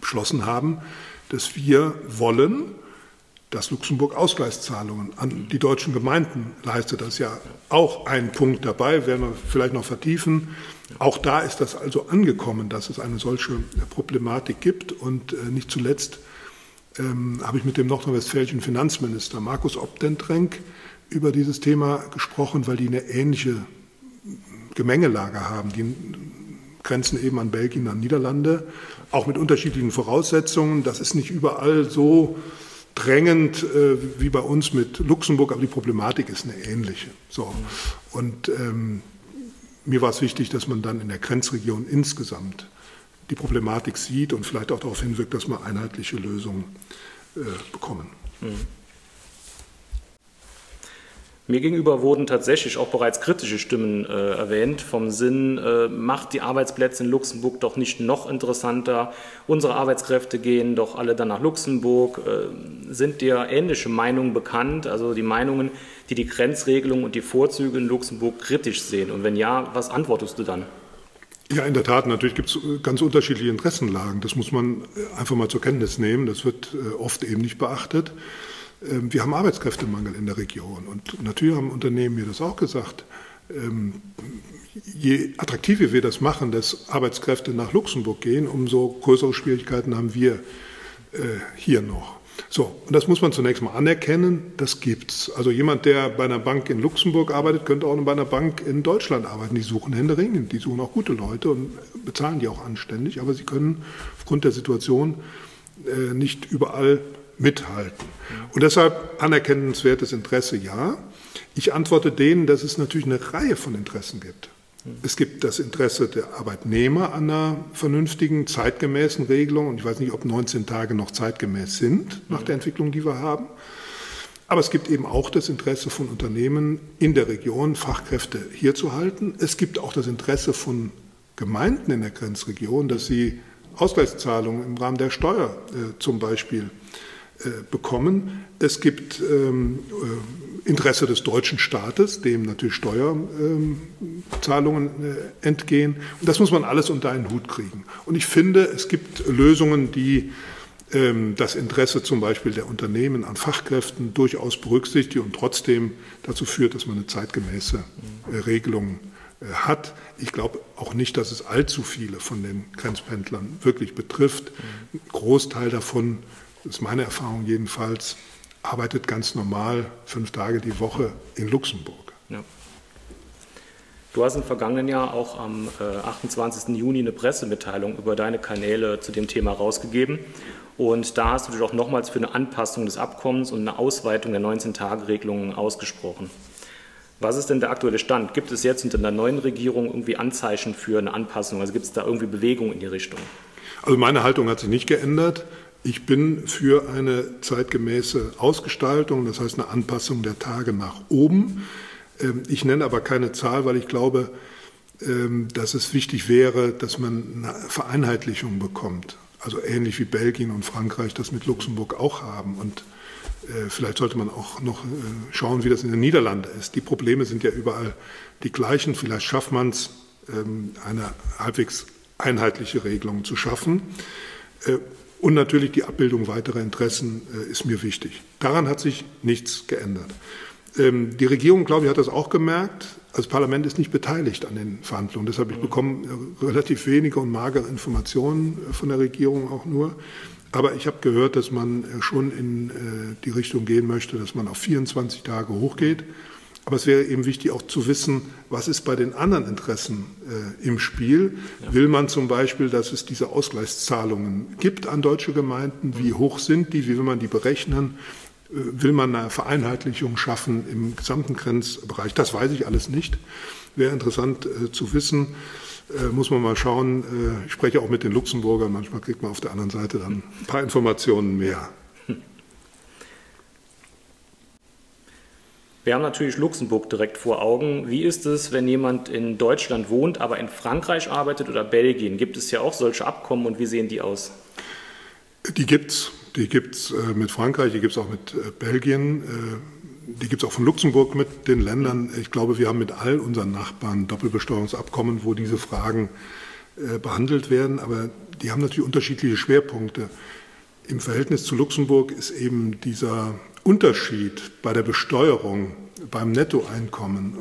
beschlossen 0.00 0.46
haben, 0.46 0.78
dass 1.30 1.56
wir 1.56 1.94
wollen, 2.08 2.74
dass 3.50 3.70
Luxemburg 3.70 4.16
Ausgleichszahlungen 4.16 5.12
an 5.16 5.48
die 5.48 5.58
deutschen 5.58 5.92
Gemeinden 5.92 6.52
leistet. 6.64 7.00
Das 7.00 7.08
ist 7.08 7.18
ja 7.18 7.38
auch 7.68 8.06
ein 8.06 8.32
Punkt 8.32 8.64
dabei, 8.64 9.06
werden 9.06 9.22
wir 9.22 9.32
vielleicht 9.48 9.74
noch 9.74 9.84
vertiefen. 9.84 10.56
Auch 10.98 11.18
da 11.18 11.40
ist 11.40 11.60
das 11.60 11.76
also 11.76 12.08
angekommen, 12.08 12.68
dass 12.68 12.90
es 12.90 12.98
eine 12.98 13.18
solche 13.18 13.52
Problematik 13.90 14.60
gibt 14.60 14.92
und 14.92 15.32
äh, 15.32 15.36
nicht 15.50 15.70
zuletzt 15.70 16.18
ähm, 16.98 17.40
habe 17.42 17.58
ich 17.58 17.64
mit 17.64 17.76
dem 17.76 17.86
nordrhein-westfälischen 17.86 18.60
Finanzminister 18.60 19.40
Markus 19.40 19.76
Obdentrenk 19.76 20.60
über 21.10 21.32
dieses 21.32 21.60
Thema 21.60 22.04
gesprochen, 22.12 22.66
weil 22.66 22.76
die 22.76 22.88
eine 22.88 23.02
ähnliche 23.02 23.56
Gemengelage 24.74 25.48
haben. 25.48 25.72
Die 25.72 25.94
grenzen 26.82 27.22
eben 27.24 27.38
an 27.38 27.50
Belgien, 27.50 27.88
an 27.88 28.00
Niederlande, 28.00 28.66
auch 29.10 29.26
mit 29.26 29.38
unterschiedlichen 29.38 29.90
Voraussetzungen. 29.90 30.82
Das 30.82 31.00
ist 31.00 31.14
nicht 31.14 31.30
überall 31.30 31.88
so 31.90 32.36
drängend 32.94 33.64
äh, 33.64 33.96
wie 34.20 34.30
bei 34.30 34.40
uns 34.40 34.72
mit 34.72 35.00
Luxemburg, 35.00 35.52
aber 35.52 35.60
die 35.60 35.66
Problematik 35.66 36.28
ist 36.28 36.44
eine 36.44 36.54
ähnliche. 36.64 37.10
So. 37.28 37.52
Und 38.12 38.48
ähm, 38.48 39.02
mir 39.84 40.00
war 40.00 40.10
es 40.10 40.22
wichtig, 40.22 40.48
dass 40.50 40.68
man 40.68 40.82
dann 40.82 41.00
in 41.00 41.08
der 41.08 41.18
Grenzregion 41.18 41.86
insgesamt 41.88 42.68
die 43.30 43.34
Problematik 43.34 43.96
sieht 43.96 44.32
und 44.32 44.44
vielleicht 44.44 44.72
auch 44.72 44.80
darauf 44.80 45.00
hinwirkt, 45.00 45.34
dass 45.34 45.48
wir 45.48 45.64
einheitliche 45.64 46.16
Lösungen 46.16 46.64
äh, 47.36 47.40
bekommen. 47.72 48.10
Mhm. 48.40 48.66
Mir 51.46 51.60
gegenüber 51.60 52.00
wurden 52.00 52.26
tatsächlich 52.26 52.78
auch 52.78 52.88
bereits 52.88 53.20
kritische 53.20 53.58
Stimmen 53.58 54.06
äh, 54.06 54.30
erwähnt, 54.30 54.80
vom 54.80 55.10
Sinn, 55.10 55.58
äh, 55.58 55.88
macht 55.88 56.32
die 56.32 56.40
Arbeitsplätze 56.40 57.04
in 57.04 57.10
Luxemburg 57.10 57.60
doch 57.60 57.76
nicht 57.76 58.00
noch 58.00 58.30
interessanter. 58.30 59.12
Unsere 59.46 59.74
Arbeitskräfte 59.74 60.38
gehen 60.38 60.74
doch 60.74 60.96
alle 60.96 61.14
dann 61.14 61.28
nach 61.28 61.42
Luxemburg. 61.42 62.22
Äh, 62.26 62.92
sind 62.94 63.20
dir 63.20 63.46
ähnliche 63.50 63.90
Meinungen 63.90 64.32
bekannt, 64.32 64.86
also 64.86 65.12
die 65.12 65.22
Meinungen, 65.22 65.70
die 66.08 66.14
die 66.14 66.24
Grenzregelung 66.24 67.04
und 67.04 67.14
die 67.14 67.20
Vorzüge 67.20 67.76
in 67.76 67.88
Luxemburg 67.88 68.38
kritisch 68.38 68.80
sehen? 68.80 69.10
Und 69.10 69.22
wenn 69.22 69.36
ja, 69.36 69.68
was 69.74 69.90
antwortest 69.90 70.38
du 70.38 70.44
dann? 70.44 70.64
Ja, 71.52 71.64
in 71.64 71.74
der 71.74 71.84
Tat, 71.84 72.06
natürlich 72.06 72.34
gibt 72.34 72.48
es 72.48 72.56
äh, 72.56 72.78
ganz 72.82 73.02
unterschiedliche 73.02 73.50
Interessenlagen. 73.50 74.20
Das 74.20 74.34
muss 74.34 74.50
man 74.50 74.82
äh, 74.96 75.18
einfach 75.18 75.36
mal 75.36 75.48
zur 75.48 75.60
Kenntnis 75.60 75.98
nehmen. 75.98 76.26
Das 76.26 76.44
wird 76.44 76.74
äh, 76.74 76.94
oft 76.94 77.22
eben 77.22 77.42
nicht 77.42 77.58
beachtet. 77.58 78.12
Ähm, 78.88 79.12
wir 79.12 79.22
haben 79.22 79.34
Arbeitskräftemangel 79.34 80.14
in 80.14 80.26
der 80.26 80.38
Region. 80.38 80.86
Und 80.86 81.22
natürlich 81.22 81.54
haben 81.54 81.70
Unternehmen 81.70 82.14
mir 82.14 82.24
das 82.24 82.40
auch 82.40 82.56
gesagt. 82.56 83.04
Ähm, 83.50 83.94
je 84.94 85.34
attraktiver 85.36 85.92
wir 85.92 86.00
das 86.00 86.20
machen, 86.20 86.50
dass 86.50 86.88
Arbeitskräfte 86.88 87.52
nach 87.52 87.72
Luxemburg 87.72 88.22
gehen, 88.22 88.48
umso 88.48 88.88
größere 89.02 89.34
Schwierigkeiten 89.34 89.96
haben 89.96 90.14
wir 90.14 90.40
hier 91.54 91.80
noch. 91.80 92.16
So, 92.48 92.80
und 92.86 92.94
das 92.94 93.08
muss 93.08 93.22
man 93.22 93.32
zunächst 93.32 93.62
mal 93.62 93.72
anerkennen, 93.72 94.52
das 94.56 94.80
gibt's. 94.80 95.30
Also 95.30 95.50
jemand, 95.50 95.84
der 95.84 96.08
bei 96.08 96.24
einer 96.24 96.38
Bank 96.38 96.70
in 96.70 96.80
Luxemburg 96.80 97.32
arbeitet, 97.32 97.66
könnte 97.66 97.86
auch 97.86 97.96
bei 97.96 98.12
einer 98.12 98.24
Bank 98.24 98.62
in 98.66 98.82
Deutschland 98.82 99.26
arbeiten. 99.26 99.54
Die 99.54 99.62
suchen 99.62 99.92
händeringend, 99.92 100.52
die 100.52 100.58
suchen 100.58 100.80
auch 100.80 100.92
gute 100.92 101.12
Leute 101.12 101.50
und 101.50 101.72
bezahlen 102.04 102.38
die 102.40 102.48
auch 102.48 102.64
anständig, 102.64 103.20
aber 103.20 103.34
sie 103.34 103.44
können 103.44 103.82
aufgrund 104.18 104.44
der 104.44 104.52
Situation 104.52 105.16
äh, 105.86 106.14
nicht 106.14 106.50
überall 106.50 107.00
mithalten. 107.38 108.06
Und 108.52 108.62
deshalb 108.62 109.22
anerkennenswertes 109.22 110.12
Interesse 110.12 110.56
ja. 110.56 110.96
Ich 111.54 111.72
antworte 111.72 112.12
denen, 112.12 112.46
dass 112.46 112.62
es 112.62 112.78
natürlich 112.78 113.06
eine 113.06 113.32
Reihe 113.32 113.56
von 113.56 113.74
Interessen 113.74 114.20
gibt. 114.20 114.48
Es 115.02 115.16
gibt 115.16 115.44
das 115.44 115.60
Interesse 115.60 116.08
der 116.08 116.34
Arbeitnehmer 116.34 117.14
an 117.14 117.30
einer 117.30 117.64
vernünftigen, 117.72 118.46
zeitgemäßen 118.46 119.26
Regelung. 119.26 119.68
Und 119.68 119.78
ich 119.78 119.84
weiß 119.84 119.98
nicht, 120.00 120.12
ob 120.12 120.26
19 120.26 120.66
Tage 120.66 120.94
noch 120.94 121.10
zeitgemäß 121.10 121.78
sind 121.78 122.20
nach 122.28 122.42
der 122.42 122.54
Entwicklung, 122.54 122.92
die 122.92 123.04
wir 123.04 123.18
haben. 123.18 123.46
Aber 124.46 124.60
es 124.60 124.70
gibt 124.70 124.90
eben 124.90 125.06
auch 125.06 125.30
das 125.30 125.48
Interesse 125.48 125.88
von 125.88 126.08
Unternehmen 126.08 126.80
in 126.98 127.14
der 127.14 127.28
Region, 127.28 127.76
Fachkräfte 127.76 128.38
hier 128.52 128.74
zu 128.74 128.92
halten. 128.92 129.34
Es 129.38 129.56
gibt 129.56 129.78
auch 129.78 129.94
das 129.94 130.06
Interesse 130.06 130.52
von 130.52 130.90
Gemeinden 131.36 131.90
in 131.90 132.02
der 132.02 132.10
Grenzregion, 132.10 132.88
dass 132.88 133.06
sie 133.06 133.40
Ausgleichszahlungen 133.76 134.64
im 134.64 134.76
Rahmen 134.76 134.98
der 134.98 135.10
Steuer 135.10 135.56
äh, 135.70 135.98
zum 135.98 136.18
Beispiel 136.18 136.70
bekommen. 137.70 138.44
Es 138.58 138.80
gibt 138.80 139.20
ähm, 139.20 139.80
äh, 139.90 140.68
Interesse 140.68 141.06
des 141.06 141.22
deutschen 141.22 141.58
Staates, 141.58 142.20
dem 142.22 142.42
natürlich 142.42 142.74
Steuerzahlungen 142.74 144.90
ähm, 144.98 145.16
äh, 145.42 145.46
entgehen. 145.46 145.96
Und 146.20 146.28
das 146.28 146.40
muss 146.40 146.50
man 146.50 146.64
alles 146.64 146.90
unter 146.90 147.10
einen 147.10 147.30
Hut 147.30 147.48
kriegen. 147.48 147.84
Und 148.06 148.14
ich 148.14 148.26
finde, 148.26 148.64
es 148.64 148.88
gibt 148.88 149.26
Lösungen, 149.26 149.92
die 149.92 150.32
ähm, 150.92 151.34
das 151.36 151.54
Interesse 151.54 152.02
zum 152.02 152.20
Beispiel 152.20 152.52
der 152.52 152.66
Unternehmen 152.66 153.24
an 153.24 153.36
Fachkräften 153.36 154.14
durchaus 154.14 154.58
berücksichtigen 154.58 155.24
und 155.24 155.34
trotzdem 155.34 155.92
dazu 156.22 156.46
führt, 156.46 156.74
dass 156.74 156.86
man 156.86 156.96
eine 156.96 157.06
zeitgemäße 157.06 157.84
Regelung 158.46 159.00
hat. 159.52 159.92
Ich 160.16 160.32
glaube 160.32 160.60
auch 160.76 160.94
nicht, 160.94 161.18
dass 161.18 161.30
es 161.30 161.44
allzu 161.44 161.82
viele 161.82 162.20
von 162.20 162.42
den 162.42 162.64
Grenzpendlern 162.76 163.58
wirklich 163.62 163.94
betrifft. 163.94 164.50
Ein 164.94 165.00
Großteil 165.10 165.68
davon 165.68 166.20
das 166.64 166.76
ist 166.76 166.80
meine 166.80 167.02
Erfahrung 167.02 167.44
jedenfalls, 167.46 168.16
arbeitet 168.62 169.06
ganz 169.06 169.34
normal 169.34 169.84
fünf 170.06 170.30
Tage 170.30 170.60
die 170.60 170.80
Woche 170.80 171.12
in 171.36 171.48
Luxemburg. 171.48 172.14
Ja. 172.30 172.42
Du 174.14 174.24
hast 174.24 174.36
im 174.36 174.42
vergangenen 174.42 174.88
Jahr 174.88 175.12
auch 175.12 175.38
am 175.38 175.68
äh, 175.78 175.84
28. 175.84 176.74
Juni 176.76 177.00
eine 177.00 177.12
Pressemitteilung 177.12 177.98
über 177.98 178.16
deine 178.16 178.38
Kanäle 178.38 179.00
zu 179.00 179.12
dem 179.12 179.28
Thema 179.28 179.52
rausgegeben. 179.52 180.18
Und 180.78 181.18
da 181.18 181.32
hast 181.32 181.48
du 181.48 181.52
dich 181.52 181.60
auch 181.60 181.72
nochmals 181.72 182.08
für 182.08 182.18
eine 182.18 182.34
Anpassung 182.34 182.86
des 182.86 182.96
Abkommens 182.96 183.52
und 183.52 183.60
eine 183.60 183.78
Ausweitung 183.78 184.32
der 184.32 184.40
19-Tage-Regelungen 184.40 185.54
ausgesprochen. 185.54 186.30
Was 187.20 187.36
ist 187.36 187.50
denn 187.50 187.60
der 187.60 187.70
aktuelle 187.70 187.98
Stand? 187.98 188.34
Gibt 188.34 188.50
es 188.52 188.62
jetzt 188.62 188.84
unter 188.84 188.98
der 188.98 189.10
neuen 189.10 189.38
Regierung 189.38 189.86
irgendwie 189.86 190.16
Anzeichen 190.16 190.74
für 190.74 190.98
eine 190.98 191.12
Anpassung? 191.12 191.60
Also 191.60 191.72
gibt 191.72 191.84
es 191.84 191.92
da 191.92 192.04
irgendwie 192.04 192.26
Bewegung 192.26 192.72
in 192.72 192.80
die 192.80 192.86
Richtung? 192.86 193.20
Also 193.82 193.98
meine 193.98 194.22
Haltung 194.22 194.48
hat 194.48 194.60
sich 194.60 194.68
nicht 194.68 194.86
geändert. 194.86 195.44
Ich 195.86 196.06
bin 196.06 196.48
für 196.48 196.88
eine 196.88 197.42
zeitgemäße 197.42 198.32
Ausgestaltung, 198.38 199.26
das 199.26 199.38
heißt 199.38 199.58
eine 199.58 199.68
Anpassung 199.68 200.22
der 200.22 200.38
Tage 200.38 200.72
nach 200.72 201.02
oben. 201.10 201.66
Ähm, 202.18 202.42
ich 202.48 202.64
nenne 202.64 202.86
aber 202.86 203.02
keine 203.02 203.32
Zahl, 203.32 203.66
weil 203.66 203.76
ich 203.76 203.86
glaube, 203.86 204.30
ähm, 205.02 205.48
dass 205.52 205.74
es 205.74 205.92
wichtig 205.92 206.30
wäre, 206.30 206.72
dass 206.72 206.98
man 206.98 207.44
eine 207.44 207.54
Vereinheitlichung 207.68 208.58
bekommt. 208.58 209.18
Also 209.40 209.62
ähnlich 209.62 210.00
wie 210.00 210.06
Belgien 210.06 210.50
und 210.52 210.64
Frankreich 210.64 211.12
das 211.12 211.32
mit 211.32 211.44
Luxemburg 211.44 212.00
auch 212.00 212.22
haben. 212.22 212.54
Und 212.54 212.82
äh, 213.48 213.68
vielleicht 213.68 213.98
sollte 213.98 214.16
man 214.16 214.30
auch 214.30 214.62
noch 214.62 214.84
äh, 214.84 214.88
schauen, 215.32 215.64
wie 215.64 215.68
das 215.68 215.82
in 215.82 215.90
den 215.90 216.00
Niederlanden 216.00 216.48
ist. 216.58 216.76
Die 216.76 216.80
Probleme 216.80 217.26
sind 217.26 217.42
ja 217.42 217.50
überall 217.50 217.92
die 218.42 218.50
gleichen. 218.52 218.94
Vielleicht 218.94 219.26
schafft 219.26 219.52
man 219.52 219.68
es, 219.68 219.90
ähm, 220.30 220.70
eine 220.82 221.12
halbwegs 221.38 221.84
einheitliche 222.16 222.84
Regelung 222.84 223.24
zu 223.24 223.36
schaffen. 223.36 223.82
Und 225.24 225.32
natürlich 225.32 225.72
die 225.72 225.84
Abbildung 225.84 226.28
weiterer 226.28 226.60
Interessen 226.60 227.22
äh, 227.32 227.50
ist 227.50 227.64
mir 227.64 227.82
wichtig. 227.82 228.20
Daran 228.40 228.68
hat 228.68 228.78
sich 228.78 229.06
nichts 229.22 229.66
geändert. 229.66 230.10
Ähm, 230.76 231.16
die 231.16 231.24
Regierung, 231.24 231.64
glaube 231.64 231.86
ich, 231.86 231.90
hat 231.90 231.96
das 231.96 232.10
auch 232.10 232.28
gemerkt. 232.28 232.84
Also 233.12 233.22
das 233.22 233.28
Parlament 233.28 233.64
ist 233.64 233.78
nicht 233.78 233.90
beteiligt 233.90 234.44
an 234.44 234.56
den 234.56 234.80
Verhandlungen. 234.82 235.24
Deshalb 235.24 235.50
ich 235.50 235.56
bekomme 235.56 236.06
äh, 236.42 236.44
relativ 236.44 236.86
wenige 236.86 237.20
und 237.20 237.32
magere 237.32 237.66
Informationen 237.66 238.58
äh, 238.68 238.74
von 238.74 238.90
der 238.90 238.98
Regierung 238.98 239.50
auch 239.50 239.64
nur. 239.64 239.96
Aber 240.52 240.74
ich 240.74 240.86
habe 240.86 240.98
gehört, 241.00 241.36
dass 241.36 241.50
man 241.50 241.84
äh, 241.84 242.02
schon 242.02 242.30
in 242.30 242.68
äh, 242.68 242.72
die 243.24 243.30
Richtung 243.30 243.64
gehen 243.64 243.86
möchte, 243.86 244.18
dass 244.18 244.34
man 244.34 244.46
auf 244.46 244.58
24 244.58 245.22
Tage 245.22 245.54
hochgeht. 245.54 246.04
Aber 246.66 246.76
es 246.76 246.86
wäre 246.86 247.02
eben 247.04 247.26
wichtig 247.26 247.50
auch 247.50 247.62
zu 247.62 247.86
wissen, 247.86 248.22
was 248.48 248.68
ist 248.68 248.82
bei 248.82 248.96
den 248.96 249.12
anderen 249.12 249.46
Interessen 249.46 250.06
äh, 250.62 250.66
im 250.66 250.78
Spiel. 250.78 251.36
Ja. 251.62 251.74
Will 251.74 251.88
man 251.88 252.08
zum 252.08 252.26
Beispiel, 252.26 252.70
dass 252.70 252.92
es 252.92 253.04
diese 253.04 253.28
Ausgleichszahlungen 253.28 254.56
gibt 254.60 254.86
an 254.86 255.02
deutsche 255.02 255.32
Gemeinden? 255.32 255.94
Wie 255.98 256.14
hoch 256.14 256.38
sind 256.38 256.72
die? 256.72 256.86
Wie 256.86 256.96
will 256.96 257.04
man 257.04 257.18
die 257.18 257.26
berechnen? 257.26 257.98
Äh, 258.48 258.82
will 258.82 258.92
man 258.92 259.14
eine 259.14 259.28
Vereinheitlichung 259.28 260.16
schaffen 260.16 260.64
im 260.70 260.96
gesamten 260.96 261.34
Grenzbereich? 261.34 262.14
Das 262.14 262.32
weiß 262.32 262.50
ich 262.52 262.66
alles 262.66 262.88
nicht. 262.88 263.18
Wäre 263.76 263.92
interessant 263.92 264.46
äh, 264.46 264.72
zu 264.72 264.94
wissen. 264.94 265.34
Äh, 265.90 266.06
muss 266.06 266.30
man 266.30 266.40
mal 266.40 266.56
schauen. 266.56 267.02
Äh, 267.02 267.46
ich 267.46 267.52
spreche 267.52 267.80
auch 267.80 267.90
mit 267.90 268.04
den 268.04 268.12
Luxemburgern. 268.12 268.72
Manchmal 268.72 269.02
kriegt 269.02 269.20
man 269.20 269.30
auf 269.30 269.40
der 269.40 269.50
anderen 269.50 269.70
Seite 269.70 269.98
dann 269.98 270.22
ein 270.40 270.46
paar 270.46 270.62
Informationen 270.62 271.36
mehr. 271.36 271.68
Wir 275.84 275.94
haben 275.94 276.02
natürlich 276.02 276.38
Luxemburg 276.38 276.88
direkt 276.88 277.18
vor 277.18 277.42
Augen. 277.42 277.90
Wie 277.90 278.02
ist 278.02 278.24
es, 278.24 278.52
wenn 278.52 278.66
jemand 278.66 279.10
in 279.10 279.36
Deutschland 279.36 279.90
wohnt, 279.90 280.18
aber 280.18 280.38
in 280.38 280.48
Frankreich 280.48 281.10
arbeitet 281.10 281.50
oder 281.50 281.62
Belgien? 281.62 282.16
Gibt 282.16 282.38
es 282.38 282.50
ja 282.50 282.60
auch 282.60 282.72
solche 282.72 283.06
Abkommen 283.06 283.44
und 283.44 283.58
wie 283.58 283.66
sehen 283.66 283.88
die 283.88 284.00
aus? 284.00 284.32
Die 285.56 285.66
gibt 285.66 285.90
es. 285.90 286.10
Die 286.36 286.48
gibt 286.48 286.74
es 286.74 286.90
äh, 286.90 287.14
mit 287.14 287.30
Frankreich, 287.30 287.72
die 287.72 287.80
gibt 287.80 287.92
es 287.92 287.98
auch 287.98 288.08
mit 288.08 288.34
äh, 288.34 288.50
Belgien, 288.58 289.22
äh, 289.22 289.26
die 290.20 290.28
gibt 290.28 290.42
es 290.42 290.48
auch 290.48 290.52
von 290.52 290.64
Luxemburg 290.64 291.14
mit 291.14 291.46
den 291.46 291.60
Ländern. 291.60 292.10
Ich 292.18 292.30
glaube, 292.30 292.58
wir 292.58 292.66
haben 292.66 292.78
mit 292.78 292.90
all 292.90 293.20
unseren 293.20 293.52
Nachbarn 293.52 294.06
Doppelbesteuerungsabkommen, 294.06 295.22
wo 295.24 295.34
diese 295.34 295.58
Fragen 295.58 296.08
behandelt 297.02 297.50
werden. 297.50 297.78
Aber 297.78 298.10
die 298.42 298.50
haben 298.50 298.60
natürlich 298.60 298.84
unterschiedliche 298.84 299.36
Schwerpunkte. 299.36 300.10
Im 300.88 301.00
Verhältnis 301.00 301.44
zu 301.44 301.54
Luxemburg 301.54 302.10
ist 302.12 302.32
eben 302.32 302.80
dieser 302.80 303.34
Unterschied 303.64 304.62
bei 304.62 304.72
der 304.72 304.82
Besteuerung 304.82 305.74
beim 306.10 306.32
Nettoeinkommen 306.32 307.34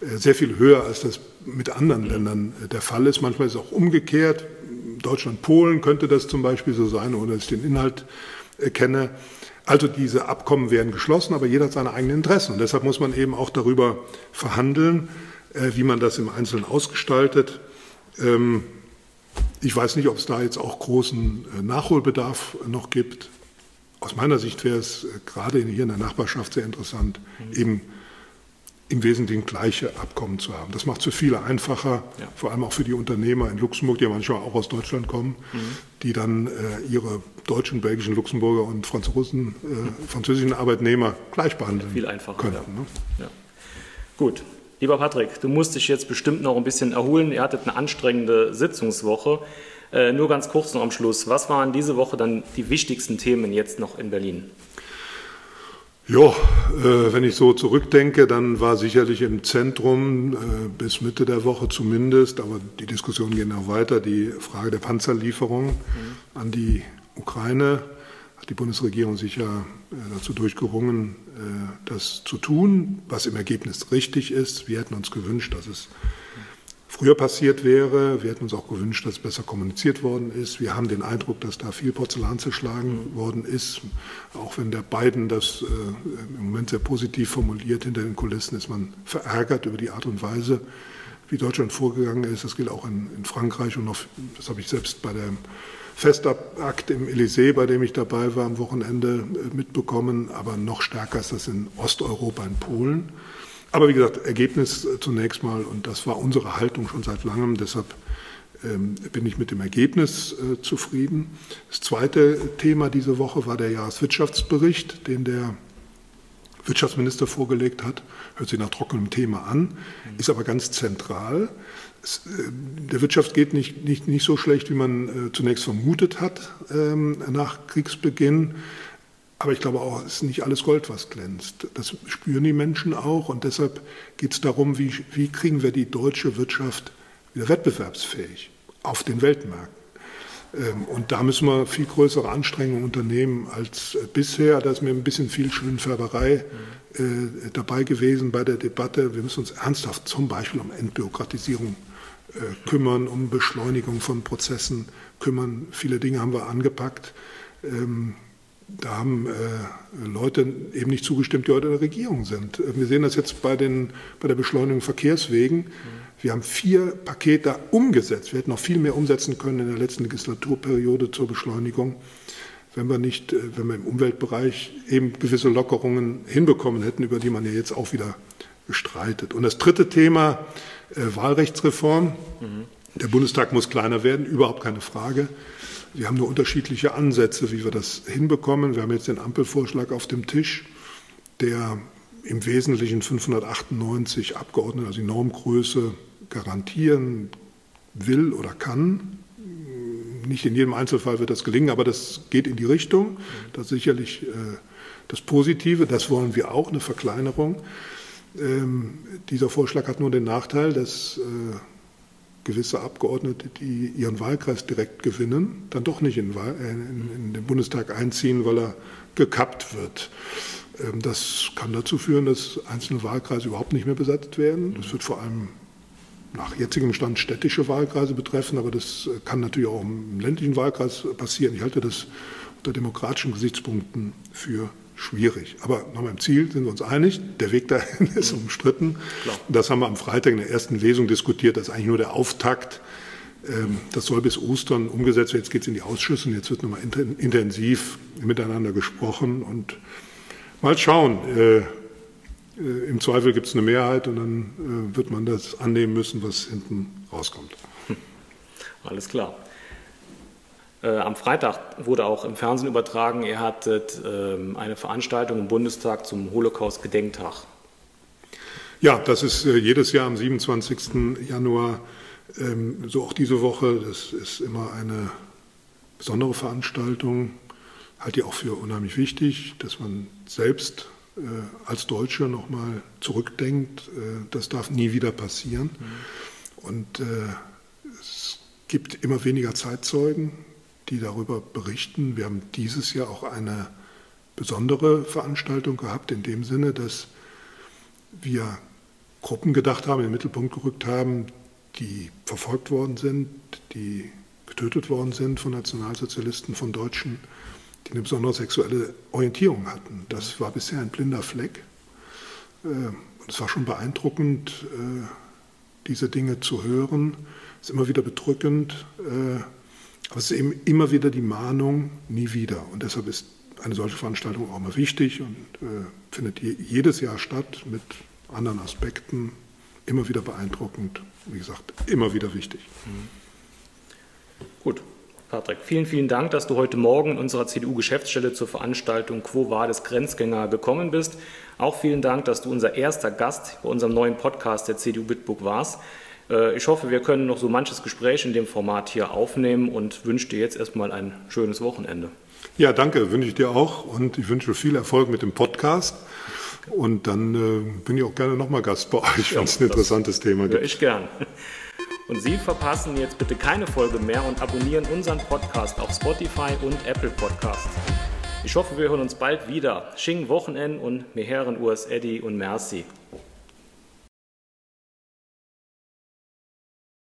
äh, 0.00 0.16
sehr 0.16 0.34
viel 0.34 0.58
höher, 0.58 0.84
als 0.84 1.00
das 1.00 1.20
mit 1.44 1.70
anderen 1.70 2.04
Ländern 2.04 2.52
äh, 2.64 2.68
der 2.68 2.80
Fall 2.80 3.06
ist. 3.06 3.20
Manchmal 3.20 3.48
ist 3.48 3.54
es 3.54 3.60
auch 3.60 3.72
umgekehrt. 3.72 4.44
Deutschland, 5.02 5.42
Polen 5.42 5.80
könnte 5.80 6.08
das 6.08 6.28
zum 6.28 6.42
Beispiel 6.42 6.74
so 6.74 6.86
sein, 6.88 7.14
ohne 7.14 7.32
dass 7.32 7.42
ich 7.42 7.48
den 7.48 7.64
Inhalt 7.64 8.04
äh, 8.58 8.70
kenne. 8.70 9.10
Also 9.64 9.86
diese 9.86 10.26
Abkommen 10.26 10.70
werden 10.70 10.92
geschlossen, 10.92 11.34
aber 11.34 11.46
jeder 11.46 11.66
hat 11.66 11.72
seine 11.72 11.92
eigenen 11.92 12.16
Interessen. 12.16 12.52
Und 12.52 12.58
deshalb 12.58 12.84
muss 12.84 13.00
man 13.00 13.14
eben 13.14 13.34
auch 13.34 13.50
darüber 13.50 13.98
verhandeln, 14.32 15.08
wie 15.52 15.82
man 15.82 16.00
das 16.00 16.16
im 16.16 16.30
Einzelnen 16.30 16.64
ausgestaltet. 16.64 17.60
Ähm, 18.18 18.64
ich 19.60 19.76
weiß 19.76 19.96
nicht, 19.96 20.08
ob 20.08 20.16
es 20.16 20.24
da 20.24 20.40
jetzt 20.40 20.56
auch 20.56 20.78
großen 20.78 21.44
Nachholbedarf 21.62 22.56
noch 22.66 22.88
gibt. 22.88 23.28
Aus 24.00 24.16
meiner 24.16 24.38
Sicht 24.38 24.64
wäre 24.64 24.76
es 24.76 25.04
äh, 25.04 25.08
gerade 25.26 25.58
hier 25.58 25.82
in 25.82 25.88
der 25.88 25.98
Nachbarschaft 25.98 26.54
sehr 26.54 26.64
interessant, 26.64 27.20
mhm. 27.38 27.52
eben 27.60 27.80
im 28.90 29.02
Wesentlichen 29.02 29.44
gleiche 29.44 29.90
Abkommen 30.00 30.38
zu 30.38 30.54
haben. 30.54 30.72
Das 30.72 30.86
macht 30.86 31.00
es 31.00 31.04
für 31.04 31.12
viele 31.12 31.42
einfacher, 31.42 32.02
ja. 32.18 32.28
vor 32.34 32.52
allem 32.52 32.64
auch 32.64 32.72
für 32.72 32.84
die 32.84 32.94
Unternehmer 32.94 33.50
in 33.50 33.58
Luxemburg, 33.58 33.98
die 33.98 34.04
ja 34.04 34.10
manchmal 34.10 34.38
auch 34.38 34.54
aus 34.54 34.68
Deutschland 34.68 35.08
kommen, 35.08 35.36
mhm. 35.52 35.58
die 36.02 36.14
dann 36.14 36.46
äh, 36.46 36.50
ihre 36.88 37.22
deutschen, 37.46 37.80
belgischen, 37.82 38.14
Luxemburger 38.14 38.62
und 38.62 38.86
Franzosen, 38.86 39.54
äh, 39.62 40.06
französischen 40.08 40.54
Arbeitnehmer 40.54 41.14
gleich 41.32 41.58
behandeln 41.58 41.92
Viel 41.92 42.06
einfacher, 42.06 42.38
könnten. 42.38 42.56
Ja. 42.56 42.80
Ne? 42.80 42.86
Ja. 43.18 43.30
Gut. 44.16 44.42
Lieber 44.80 44.96
Patrick, 44.96 45.40
du 45.40 45.48
musst 45.48 45.74
dich 45.74 45.88
jetzt 45.88 46.06
bestimmt 46.06 46.40
noch 46.40 46.56
ein 46.56 46.62
bisschen 46.62 46.92
erholen. 46.92 47.32
Ihr 47.32 47.42
hattet 47.42 47.62
eine 47.64 47.76
anstrengende 47.76 48.54
Sitzungswoche. 48.54 49.40
Äh, 49.92 50.12
nur 50.12 50.28
ganz 50.28 50.48
kurz 50.48 50.74
noch 50.74 50.82
am 50.82 50.90
Schluss. 50.90 51.28
Was 51.28 51.48
waren 51.48 51.72
diese 51.72 51.96
Woche 51.96 52.16
dann 52.16 52.42
die 52.56 52.68
wichtigsten 52.68 53.18
Themen 53.18 53.52
jetzt 53.52 53.78
noch 53.78 53.98
in 53.98 54.10
Berlin? 54.10 54.50
Ja, 56.10 56.28
äh, 56.28 57.12
wenn 57.12 57.22
ich 57.22 57.34
so 57.34 57.52
zurückdenke, 57.52 58.26
dann 58.26 58.60
war 58.60 58.78
sicherlich 58.78 59.20
im 59.20 59.44
Zentrum 59.44 60.32
äh, 60.32 60.36
bis 60.68 61.02
Mitte 61.02 61.26
der 61.26 61.44
Woche 61.44 61.68
zumindest, 61.68 62.40
aber 62.40 62.60
die 62.80 62.86
Diskussionen 62.86 63.34
gehen 63.34 63.52
auch 63.52 63.68
weiter, 63.68 64.00
die 64.00 64.28
Frage 64.28 64.70
der 64.70 64.78
Panzerlieferung 64.78 65.66
mhm. 65.66 65.72
an 66.32 66.50
die 66.50 66.82
Ukraine. 67.14 67.82
Hat 68.36 68.48
die 68.48 68.54
Bundesregierung 68.54 69.18
sich 69.18 69.36
ja 69.36 69.66
äh, 69.92 69.96
dazu 70.14 70.32
durchgerungen, 70.32 71.16
äh, 71.36 71.90
das 71.90 72.22
zu 72.24 72.38
tun, 72.38 73.02
was 73.08 73.26
im 73.26 73.36
Ergebnis 73.36 73.92
richtig 73.92 74.32
ist. 74.32 74.66
Wir 74.66 74.80
hätten 74.80 74.94
uns 74.94 75.10
gewünscht, 75.10 75.52
dass 75.52 75.66
es 75.66 75.88
früher 76.98 77.14
passiert 77.14 77.62
wäre. 77.62 78.24
Wir 78.24 78.30
hätten 78.30 78.42
uns 78.42 78.54
auch 78.54 78.66
gewünscht, 78.66 79.06
dass 79.06 79.14
es 79.14 79.18
besser 79.20 79.44
kommuniziert 79.44 80.02
worden 80.02 80.32
ist. 80.32 80.60
Wir 80.60 80.74
haben 80.74 80.88
den 80.88 81.02
Eindruck, 81.02 81.40
dass 81.40 81.56
da 81.56 81.70
viel 81.70 81.92
Porzellan 81.92 82.40
zerschlagen 82.40 83.14
worden 83.14 83.44
ist. 83.44 83.82
Auch 84.34 84.58
wenn 84.58 84.72
der 84.72 84.82
Biden 84.82 85.28
das 85.28 85.62
äh, 85.62 86.36
im 86.36 86.46
Moment 86.46 86.70
sehr 86.70 86.80
positiv 86.80 87.30
formuliert, 87.30 87.84
hinter 87.84 88.02
den 88.02 88.16
Kulissen 88.16 88.56
ist 88.56 88.68
man 88.68 88.94
verärgert 89.04 89.66
über 89.66 89.76
die 89.76 89.90
Art 89.90 90.06
und 90.06 90.22
Weise, 90.22 90.60
wie 91.28 91.38
Deutschland 91.38 91.72
vorgegangen 91.72 92.24
ist. 92.24 92.42
Das 92.42 92.56
gilt 92.56 92.68
auch 92.68 92.84
in, 92.84 93.10
in 93.16 93.24
Frankreich 93.24 93.76
und 93.76 93.84
noch, 93.84 93.98
das 94.36 94.48
habe 94.48 94.60
ich 94.60 94.66
selbst 94.66 95.00
bei 95.00 95.12
dem 95.12 95.38
Festakt 95.94 96.90
im 96.90 97.06
Élysée, 97.06 97.52
bei 97.52 97.66
dem 97.66 97.82
ich 97.84 97.92
dabei 97.92 98.34
war 98.34 98.44
am 98.44 98.58
Wochenende, 98.58 99.24
äh, 99.34 99.54
mitbekommen. 99.54 100.30
Aber 100.32 100.56
noch 100.56 100.82
stärker 100.82 101.20
ist 101.20 101.30
das 101.30 101.46
in 101.46 101.68
Osteuropa, 101.76 102.44
in 102.44 102.56
Polen. 102.56 103.12
Aber 103.70 103.88
wie 103.88 103.92
gesagt, 103.92 104.18
Ergebnis 104.18 104.86
zunächst 105.00 105.42
mal, 105.42 105.62
und 105.62 105.86
das 105.86 106.06
war 106.06 106.16
unsere 106.18 106.56
Haltung 106.56 106.88
schon 106.88 107.02
seit 107.02 107.24
langem, 107.24 107.56
deshalb 107.56 107.86
ähm, 108.64 108.96
bin 109.12 109.26
ich 109.26 109.38
mit 109.38 109.50
dem 109.50 109.60
Ergebnis 109.60 110.32
äh, 110.32 110.60
zufrieden. 110.62 111.30
Das 111.68 111.80
zweite 111.80 112.56
Thema 112.56 112.88
diese 112.88 113.18
Woche 113.18 113.46
war 113.46 113.56
der 113.56 113.70
Jahreswirtschaftsbericht, 113.70 115.06
den 115.06 115.24
der 115.24 115.54
Wirtschaftsminister 116.64 117.26
vorgelegt 117.26 117.84
hat. 117.84 118.02
Hört 118.36 118.48
sich 118.50 118.58
nach 118.58 118.70
trockenem 118.70 119.10
Thema 119.10 119.46
an, 119.46 119.76
ist 120.18 120.28
aber 120.28 120.44
ganz 120.44 120.70
zentral. 120.70 121.50
Äh, 122.02 122.28
der 122.90 123.00
Wirtschaft 123.00 123.34
geht 123.34 123.52
nicht, 123.52 123.84
nicht, 123.84 124.08
nicht 124.08 124.24
so 124.24 124.36
schlecht, 124.36 124.70
wie 124.70 124.74
man 124.74 125.28
äh, 125.28 125.32
zunächst 125.32 125.64
vermutet 125.64 126.20
hat 126.20 126.52
ähm, 126.70 127.18
nach 127.30 127.66
Kriegsbeginn. 127.66 128.54
Aber 129.38 129.52
ich 129.52 129.60
glaube 129.60 129.80
auch, 129.80 130.04
es 130.04 130.14
ist 130.14 130.22
nicht 130.24 130.42
alles 130.42 130.64
Gold, 130.64 130.90
was 130.90 131.10
glänzt. 131.10 131.68
Das 131.74 131.94
spüren 132.06 132.42
die 132.42 132.52
Menschen 132.52 132.92
auch. 132.92 133.28
Und 133.28 133.44
deshalb 133.44 133.80
geht 134.16 134.32
es 134.32 134.40
darum, 134.40 134.78
wie, 134.78 134.92
wie 135.12 135.28
kriegen 135.28 135.62
wir 135.62 135.70
die 135.70 135.88
deutsche 135.88 136.36
Wirtschaft 136.36 136.92
wieder 137.34 137.48
wettbewerbsfähig 137.48 138.50
auf 138.82 139.04
den 139.04 139.22
Weltmärkten. 139.22 139.78
Ähm, 140.54 140.84
und 140.86 141.12
da 141.12 141.22
müssen 141.22 141.46
wir 141.46 141.66
viel 141.66 141.84
größere 141.84 142.28
Anstrengungen 142.28 142.82
unternehmen 142.82 143.48
als 143.54 143.94
äh, 143.94 144.06
bisher. 144.12 144.60
Da 144.60 144.70
ist 144.70 144.82
mir 144.82 144.90
ein 144.90 145.04
bisschen 145.04 145.28
viel 145.28 145.52
Schönfärberei 145.52 146.44
äh, 146.94 147.02
dabei 147.52 147.84
gewesen 147.84 148.32
bei 148.32 148.42
der 148.42 148.56
Debatte. 148.56 149.14
Wir 149.14 149.22
müssen 149.22 149.40
uns 149.40 149.52
ernsthaft 149.52 150.08
zum 150.08 150.26
Beispiel 150.26 150.60
um 150.60 150.72
Entbürokratisierung 150.72 151.76
äh, 152.34 152.68
kümmern, 152.68 153.06
um 153.06 153.30
Beschleunigung 153.30 154.00
von 154.00 154.22
Prozessen 154.22 154.86
kümmern. 155.20 155.68
Viele 155.70 156.00
Dinge 156.00 156.20
haben 156.20 156.32
wir 156.32 156.46
angepackt. 156.46 157.12
Da 158.68 158.98
haben 158.98 159.26
äh, 159.26 160.06
Leute 160.06 160.42
eben 160.74 160.90
nicht 160.90 161.04
zugestimmt, 161.04 161.48
die 161.48 161.52
heute 161.52 161.68
in 161.68 161.72
der 161.72 161.80
Regierung 161.80 162.24
sind. 162.26 162.62
Wir 162.76 162.86
sehen 162.86 163.02
das 163.02 163.16
jetzt 163.16 163.40
bei, 163.40 163.56
den, 163.56 163.90
bei 164.20 164.28
der 164.28 164.34
Beschleunigung 164.34 164.82
Verkehrswegen. 164.82 165.66
Wir 166.20 166.32
haben 166.32 166.42
vier 166.42 166.86
Pakete 167.04 167.56
umgesetzt. 167.70 168.32
Wir 168.32 168.40
hätten 168.40 168.50
noch 168.50 168.58
viel 168.58 168.78
mehr 168.78 168.96
umsetzen 168.96 169.38
können 169.38 169.60
in 169.60 169.68
der 169.68 169.78
letzten 169.78 170.04
Legislaturperiode 170.04 171.10
zur 171.10 171.26
Beschleunigung, 171.26 171.96
wenn 172.74 172.88
wir 172.88 172.98
nicht, 172.98 173.32
äh, 173.32 173.56
wenn 173.56 173.68
wir 173.68 173.76
im 173.76 173.86
Umweltbereich 173.86 174.72
eben 174.88 175.14
gewisse 175.14 175.48
Lockerungen 175.48 176.20
hinbekommen 176.26 176.82
hätten, 176.82 177.02
über 177.02 177.18
die 177.18 177.30
man 177.30 177.46
ja 177.46 177.52
jetzt 177.52 177.72
auch 177.72 177.92
wieder 177.92 178.16
streitet. 178.68 179.32
Und 179.32 179.44
das 179.44 179.56
dritte 179.56 179.88
Thema, 179.88 180.44
äh, 180.94 181.16
Wahlrechtsreform. 181.16 182.12
Mhm. 182.40 182.64
Der 183.00 183.06
Bundestag 183.06 183.52
muss 183.52 183.70
kleiner 183.70 184.02
werden, 184.02 184.26
überhaupt 184.26 184.60
keine 184.62 184.80
Frage. 184.80 185.28
Wir 185.94 186.08
haben 186.08 186.16
nur 186.16 186.26
unterschiedliche 186.26 186.94
Ansätze, 186.94 187.52
wie 187.52 187.62
wir 187.62 187.70
das 187.70 188.02
hinbekommen. 188.06 188.74
Wir 188.74 188.82
haben 188.82 188.90
jetzt 188.90 189.06
den 189.06 189.20
Ampelvorschlag 189.20 189.92
auf 189.92 190.08
dem 190.08 190.26
Tisch, 190.26 190.64
der 191.40 191.78
im 192.24 192.44
Wesentlichen 192.44 193.00
598 193.00 194.36
Abgeordnete, 194.36 194.88
also 194.88 195.00
die 195.00 195.06
Normgröße, 195.06 195.94
garantieren 196.28 197.30
will 197.94 198.32
oder 198.32 198.50
kann. 198.50 199.18
Nicht 200.26 200.44
in 200.44 200.56
jedem 200.56 200.74
Einzelfall 200.74 201.20
wird 201.20 201.30
das 201.30 201.44
gelingen, 201.44 201.70
aber 201.70 201.84
das 201.84 202.22
geht 202.30 202.48
in 202.48 202.56
die 202.56 202.64
Richtung. 202.64 203.18
Das 203.52 203.66
ist 203.66 203.70
sicherlich 203.70 204.24
äh, 204.24 204.56
das 205.06 205.20
Positive. 205.20 205.86
Das 205.86 206.10
wollen 206.10 206.34
wir 206.34 206.50
auch, 206.50 206.68
eine 206.68 206.80
Verkleinerung. 206.80 207.62
Ähm, 208.38 208.98
dieser 209.30 209.48
Vorschlag 209.48 209.86
hat 209.86 210.00
nur 210.00 210.10
den 210.10 210.24
Nachteil, 210.24 210.72
dass 210.72 211.18
äh, 211.18 211.56
gewisse 212.48 212.80
Abgeordnete, 212.80 213.50
die 213.60 213.92
ihren 213.94 214.20
Wahlkreis 214.20 214.64
direkt 214.64 215.02
gewinnen, 215.02 215.64
dann 215.68 215.84
doch 215.84 216.00
nicht 216.00 216.16
in, 216.16 216.30
äh, 216.30 217.34
den 217.34 217.44
Bundestag 217.46 217.94
einziehen, 217.94 218.46
weil 218.46 218.58
er 218.58 218.74
gekappt 219.14 219.76
wird. 219.76 220.10
Ähm, 220.80 221.00
das 221.02 221.50
kann 221.54 221.74
dazu 221.74 221.98
führen, 221.98 222.24
dass 222.24 222.58
einzelne 222.66 223.02
Wahlkreise 223.02 223.48
überhaupt 223.48 223.74
nicht 223.74 223.84
mehr 223.84 223.94
besetzt 223.94 224.38
werden. 224.38 224.74
Das 224.74 224.90
wird 224.92 225.02
vor 225.02 225.20
allem 225.20 225.48
nach 226.32 226.56
jetzigem 226.56 226.94
Stand 226.94 227.18
städtische 227.18 227.68
Wahlkreise 227.68 228.14
betreffen, 228.14 228.58
aber 228.58 228.70
das 228.70 229.06
äh, 229.06 229.20
kann 229.24 229.40
natürlich 229.40 229.68
auch 229.68 229.82
im 229.82 230.18
ländlichen 230.18 230.56
Wahlkreis 230.56 231.04
passieren. 231.18 231.54
Ich 231.54 231.60
halte 231.60 231.82
das 231.82 232.06
unter 232.56 232.72
demokratischen 232.72 233.32
Gesichtspunkten 233.32 234.14
für 234.32 234.70
schwierig. 234.98 235.56
Aber 235.60 235.86
nochmal 235.94 236.10
im 236.10 236.20
Ziel 236.20 236.50
sind 236.50 236.64
wir 236.64 236.70
uns 236.70 236.82
einig. 236.82 237.20
Der 237.38 237.52
Weg 237.52 237.68
dahin 237.68 238.06
ist 238.14 238.32
umstritten. 238.32 238.96
Klar. 239.22 239.40
Das 239.48 239.70
haben 239.70 239.78
wir 239.78 239.86
am 239.86 239.96
Freitag 239.96 240.32
in 240.32 240.38
der 240.38 240.50
ersten 240.50 240.78
Lesung 240.78 241.06
diskutiert. 241.06 241.56
Das 241.56 241.68
ist 241.68 241.70
eigentlich 241.70 241.86
nur 241.86 241.98
der 241.98 242.12
Auftakt. 242.12 242.80
Ähm, 243.46 243.78
das 243.92 244.06
soll 244.06 244.20
bis 244.20 244.36
Ostern 244.36 244.88
umgesetzt 244.88 245.32
werden. 245.32 245.44
Jetzt 245.44 245.50
geht 245.52 245.62
es 245.62 245.68
in 245.68 245.74
die 245.74 245.82
Ausschüsse 245.82 246.28
und 246.28 246.34
jetzt 246.34 246.50
wird 246.50 246.62
nochmal 246.62 246.80
intensiv 247.18 247.98
miteinander 248.20 248.72
gesprochen 248.72 249.42
und 249.42 249.76
mal 250.60 250.76
schauen. 250.76 251.18
Äh, 251.36 251.58
äh, 251.58 251.64
Im 252.88 253.00
Zweifel 253.00 253.32
gibt 253.32 253.46
es 253.46 253.52
eine 253.52 253.62
Mehrheit 253.62 254.08
und 254.08 254.16
dann 254.16 254.92
äh, 254.92 254.96
wird 254.96 255.10
man 255.10 255.24
das 255.24 255.60
annehmen 255.60 255.92
müssen, 255.92 256.22
was 256.22 256.44
hinten 256.44 257.06
rauskommt. 257.12 257.52
Alles 258.84 259.08
klar. 259.08 259.36
Äh, 260.82 260.98
am 260.98 261.16
Freitag 261.16 261.58
wurde 261.84 262.04
auch 262.04 262.24
im 262.24 262.36
Fernsehen 262.36 262.68
übertragen, 262.68 263.24
ihr 263.24 263.40
hattet 263.40 264.00
äh, 264.04 264.36
eine 264.56 264.76
Veranstaltung 264.76 265.40
im 265.40 265.48
Bundestag 265.48 266.06
zum 266.06 266.30
Holocaust-Gedenktag. 266.30 267.44
Ja, 268.80 268.98
das 268.98 269.24
ist 269.24 269.44
äh, 269.44 269.56
jedes 269.56 269.90
Jahr 269.90 270.06
am 270.06 270.16
27. 270.16 271.28
Januar, 271.28 271.80
ähm, 272.38 272.88
so 272.88 273.02
auch 273.02 273.12
diese 273.12 273.40
Woche. 273.40 273.80
Das 273.84 274.12
ist 274.12 274.40
immer 274.40 274.72
eine 274.72 275.10
besondere 275.98 276.32
Veranstaltung, 276.32 277.32
halte 277.98 278.20
ich 278.20 278.26
auch 278.26 278.34
für 278.34 278.52
unheimlich 278.52 278.96
wichtig, 278.96 279.56
dass 279.58 279.80
man 279.80 280.06
selbst 280.26 280.88
als 281.66 281.88
Deutsche 281.88 282.28
nochmal 282.28 282.80
zurückdenkt. 283.00 283.90
Das 284.30 284.48
darf 284.48 284.70
nie 284.70 284.92
wieder 284.92 285.10
passieren. 285.10 285.70
Mhm. 285.80 286.64
Und 286.64 287.02
es 288.00 288.38
gibt 288.68 289.02
immer 289.02 289.24
weniger 289.24 289.52
Zeitzeugen 289.52 290.30
die 290.88 291.00
darüber 291.00 291.40
berichten. 291.40 292.16
Wir 292.16 292.24
haben 292.24 292.42
dieses 292.54 292.94
Jahr 292.94 293.10
auch 293.10 293.22
eine 293.22 293.68
besondere 294.36 295.04
Veranstaltung 295.04 295.76
gehabt, 295.76 296.12
in 296.12 296.22
dem 296.22 296.44
Sinne, 296.44 296.72
dass 296.72 297.08
wir 298.22 298.58
Gruppen 299.20 299.52
gedacht 299.52 299.86
haben, 299.86 300.00
in 300.00 300.06
den 300.06 300.12
Mittelpunkt 300.12 300.54
gerückt 300.54 300.86
haben, 300.86 301.26
die 301.76 302.10
verfolgt 302.24 302.70
worden 302.70 302.96
sind, 302.96 303.28
die 303.74 304.10
getötet 304.46 304.90
worden 304.90 305.12
sind 305.12 305.40
von 305.40 305.52
Nationalsozialisten, 305.52 306.54
von 306.54 306.72
Deutschen, 306.72 307.18
die 307.86 307.92
eine 307.92 308.02
besondere 308.02 308.32
sexuelle 308.32 308.94
Orientierung 309.12 309.66
hatten. 309.66 310.06
Das 310.08 310.40
war 310.40 310.50
bisher 310.50 310.80
ein 310.80 310.88
blinder 310.88 311.22
Fleck. 311.22 311.62
Äh, 312.64 312.68
es 313.28 313.40
war 313.40 313.48
schon 313.48 313.64
beeindruckend, 313.64 314.66
äh, 314.72 315.06
diese 315.86 316.08
Dinge 316.08 316.40
zu 316.40 316.62
hören. 316.64 317.16
Es 317.60 317.68
ist 317.68 317.74
immer 317.74 317.88
wieder 317.88 318.02
bedrückend, 318.02 318.86
äh, 318.98 319.42
aber 320.10 320.18
es 320.18 320.30
ist 320.30 320.38
eben 320.38 320.60
immer 320.64 320.90
wieder 320.90 321.10
die 321.10 321.20
Mahnung, 321.20 321.90
nie 322.08 322.32
wieder. 322.32 322.64
Und 322.72 322.82
deshalb 322.82 323.08
ist 323.08 323.26
eine 323.62 323.74
solche 323.74 323.96
Veranstaltung 323.96 324.50
auch 324.52 324.58
mal 324.58 324.76
wichtig 324.76 325.20
und 325.20 325.36
äh, 325.60 325.84
findet 326.10 326.40
je, 326.40 326.56
jedes 326.58 327.00
Jahr 327.00 327.18
statt 327.18 327.64
mit 327.66 327.82
anderen 328.32 328.60
Aspekten. 328.60 329.32
Immer 329.86 330.08
wieder 330.08 330.20
beeindruckend, 330.20 331.00
wie 331.26 331.38
gesagt, 331.38 331.72
immer 331.86 332.12
wieder 332.12 332.34
wichtig. 332.34 332.60
Mhm. 332.86 333.08
Gut, 334.62 334.82
Patrick, 335.30 335.58
vielen, 335.62 335.84
vielen 335.84 336.08
Dank, 336.08 336.30
dass 336.30 336.46
du 336.46 336.56
heute 336.56 336.76
Morgen 336.76 337.12
in 337.12 337.18
unserer 337.18 337.46
CDU-Geschäftsstelle 337.46 338.32
zur 338.32 338.48
Veranstaltung 338.48 339.22
Quo 339.22 339.50
Vadis 339.50 339.82
Grenzgänger 339.82 340.48
gekommen 340.48 340.90
bist. 340.90 341.18
Auch 341.58 341.78
vielen 341.78 342.00
Dank, 342.00 342.24
dass 342.24 342.42
du 342.42 342.50
unser 342.50 342.74
erster 342.74 343.10
Gast 343.10 343.58
bei 343.62 343.68
unserem 343.68 343.92
neuen 343.92 344.16
Podcast 344.16 344.68
der 344.68 344.76
CDU 344.76 345.04
Bitburg 345.04 345.44
warst. 345.44 345.80
Äh, 346.30 346.56
ich 346.56 346.68
hoffe, 346.68 346.90
wir 346.90 347.00
können 347.00 347.26
noch 347.26 347.38
so 347.38 347.48
manches 347.48 347.82
Gespräch 347.82 348.24
in 348.24 348.32
dem 348.32 348.46
Format 348.46 348.88
hier 348.88 349.10
aufnehmen 349.10 349.68
und 349.68 350.04
wünsche 350.04 350.28
dir 350.28 350.38
jetzt 350.38 350.56
erstmal 350.56 350.92
ein 350.92 351.12
schönes 351.28 351.60
Wochenende. 351.60 352.10
Ja, 352.56 352.72
danke, 352.72 353.10
wünsche 353.10 353.28
ich 353.28 353.34
dir 353.34 353.50
auch 353.50 353.84
und 353.84 354.18
ich 354.18 354.28
wünsche 354.28 354.54
viel 354.54 354.76
Erfolg 354.76 355.08
mit 355.08 355.22
dem 355.22 355.32
Podcast. 355.32 355.96
Und 356.70 357.06
dann 357.06 357.34
äh, 357.34 357.80
bin 357.84 357.96
ich 357.96 358.04
auch 358.04 358.14
gerne 358.14 358.34
nochmal 358.34 358.62
Gast 358.62 358.90
bei 358.90 358.98
euch, 358.98 359.34
wenn 359.34 359.44
es 359.44 359.60
ein 359.60 359.64
interessantes 359.64 360.20
Thema 360.20 360.44
gibt. 360.48 360.54
Ja, 360.54 360.60
ich 360.60 360.78
gern. 360.78 361.08
Und 362.08 362.22
Sie 362.22 362.36
verpassen 362.38 362.96
jetzt 362.96 363.18
bitte 363.18 363.34
keine 363.34 363.66
Folge 363.66 363.98
mehr 363.98 364.24
und 364.24 364.40
abonnieren 364.40 364.86
unseren 364.92 365.18
Podcast 365.18 365.78
auf 365.78 365.92
Spotify 365.92 366.52
und 366.62 366.76
Apple 366.86 367.10
Podcasts. 367.10 367.68
Ich 368.44 368.56
hoffe, 368.56 368.78
wir 368.78 368.88
hören 368.88 369.00
uns 369.00 369.14
bald 369.14 369.48
wieder. 369.48 369.92
Sching 369.96 370.28
Wochenend 370.28 370.82
und 370.82 371.14
mir 371.14 371.24
Herren 371.24 371.60
US 371.62 371.86
Eddie 371.86 372.20
und 372.20 372.36
Merci. 372.36 372.84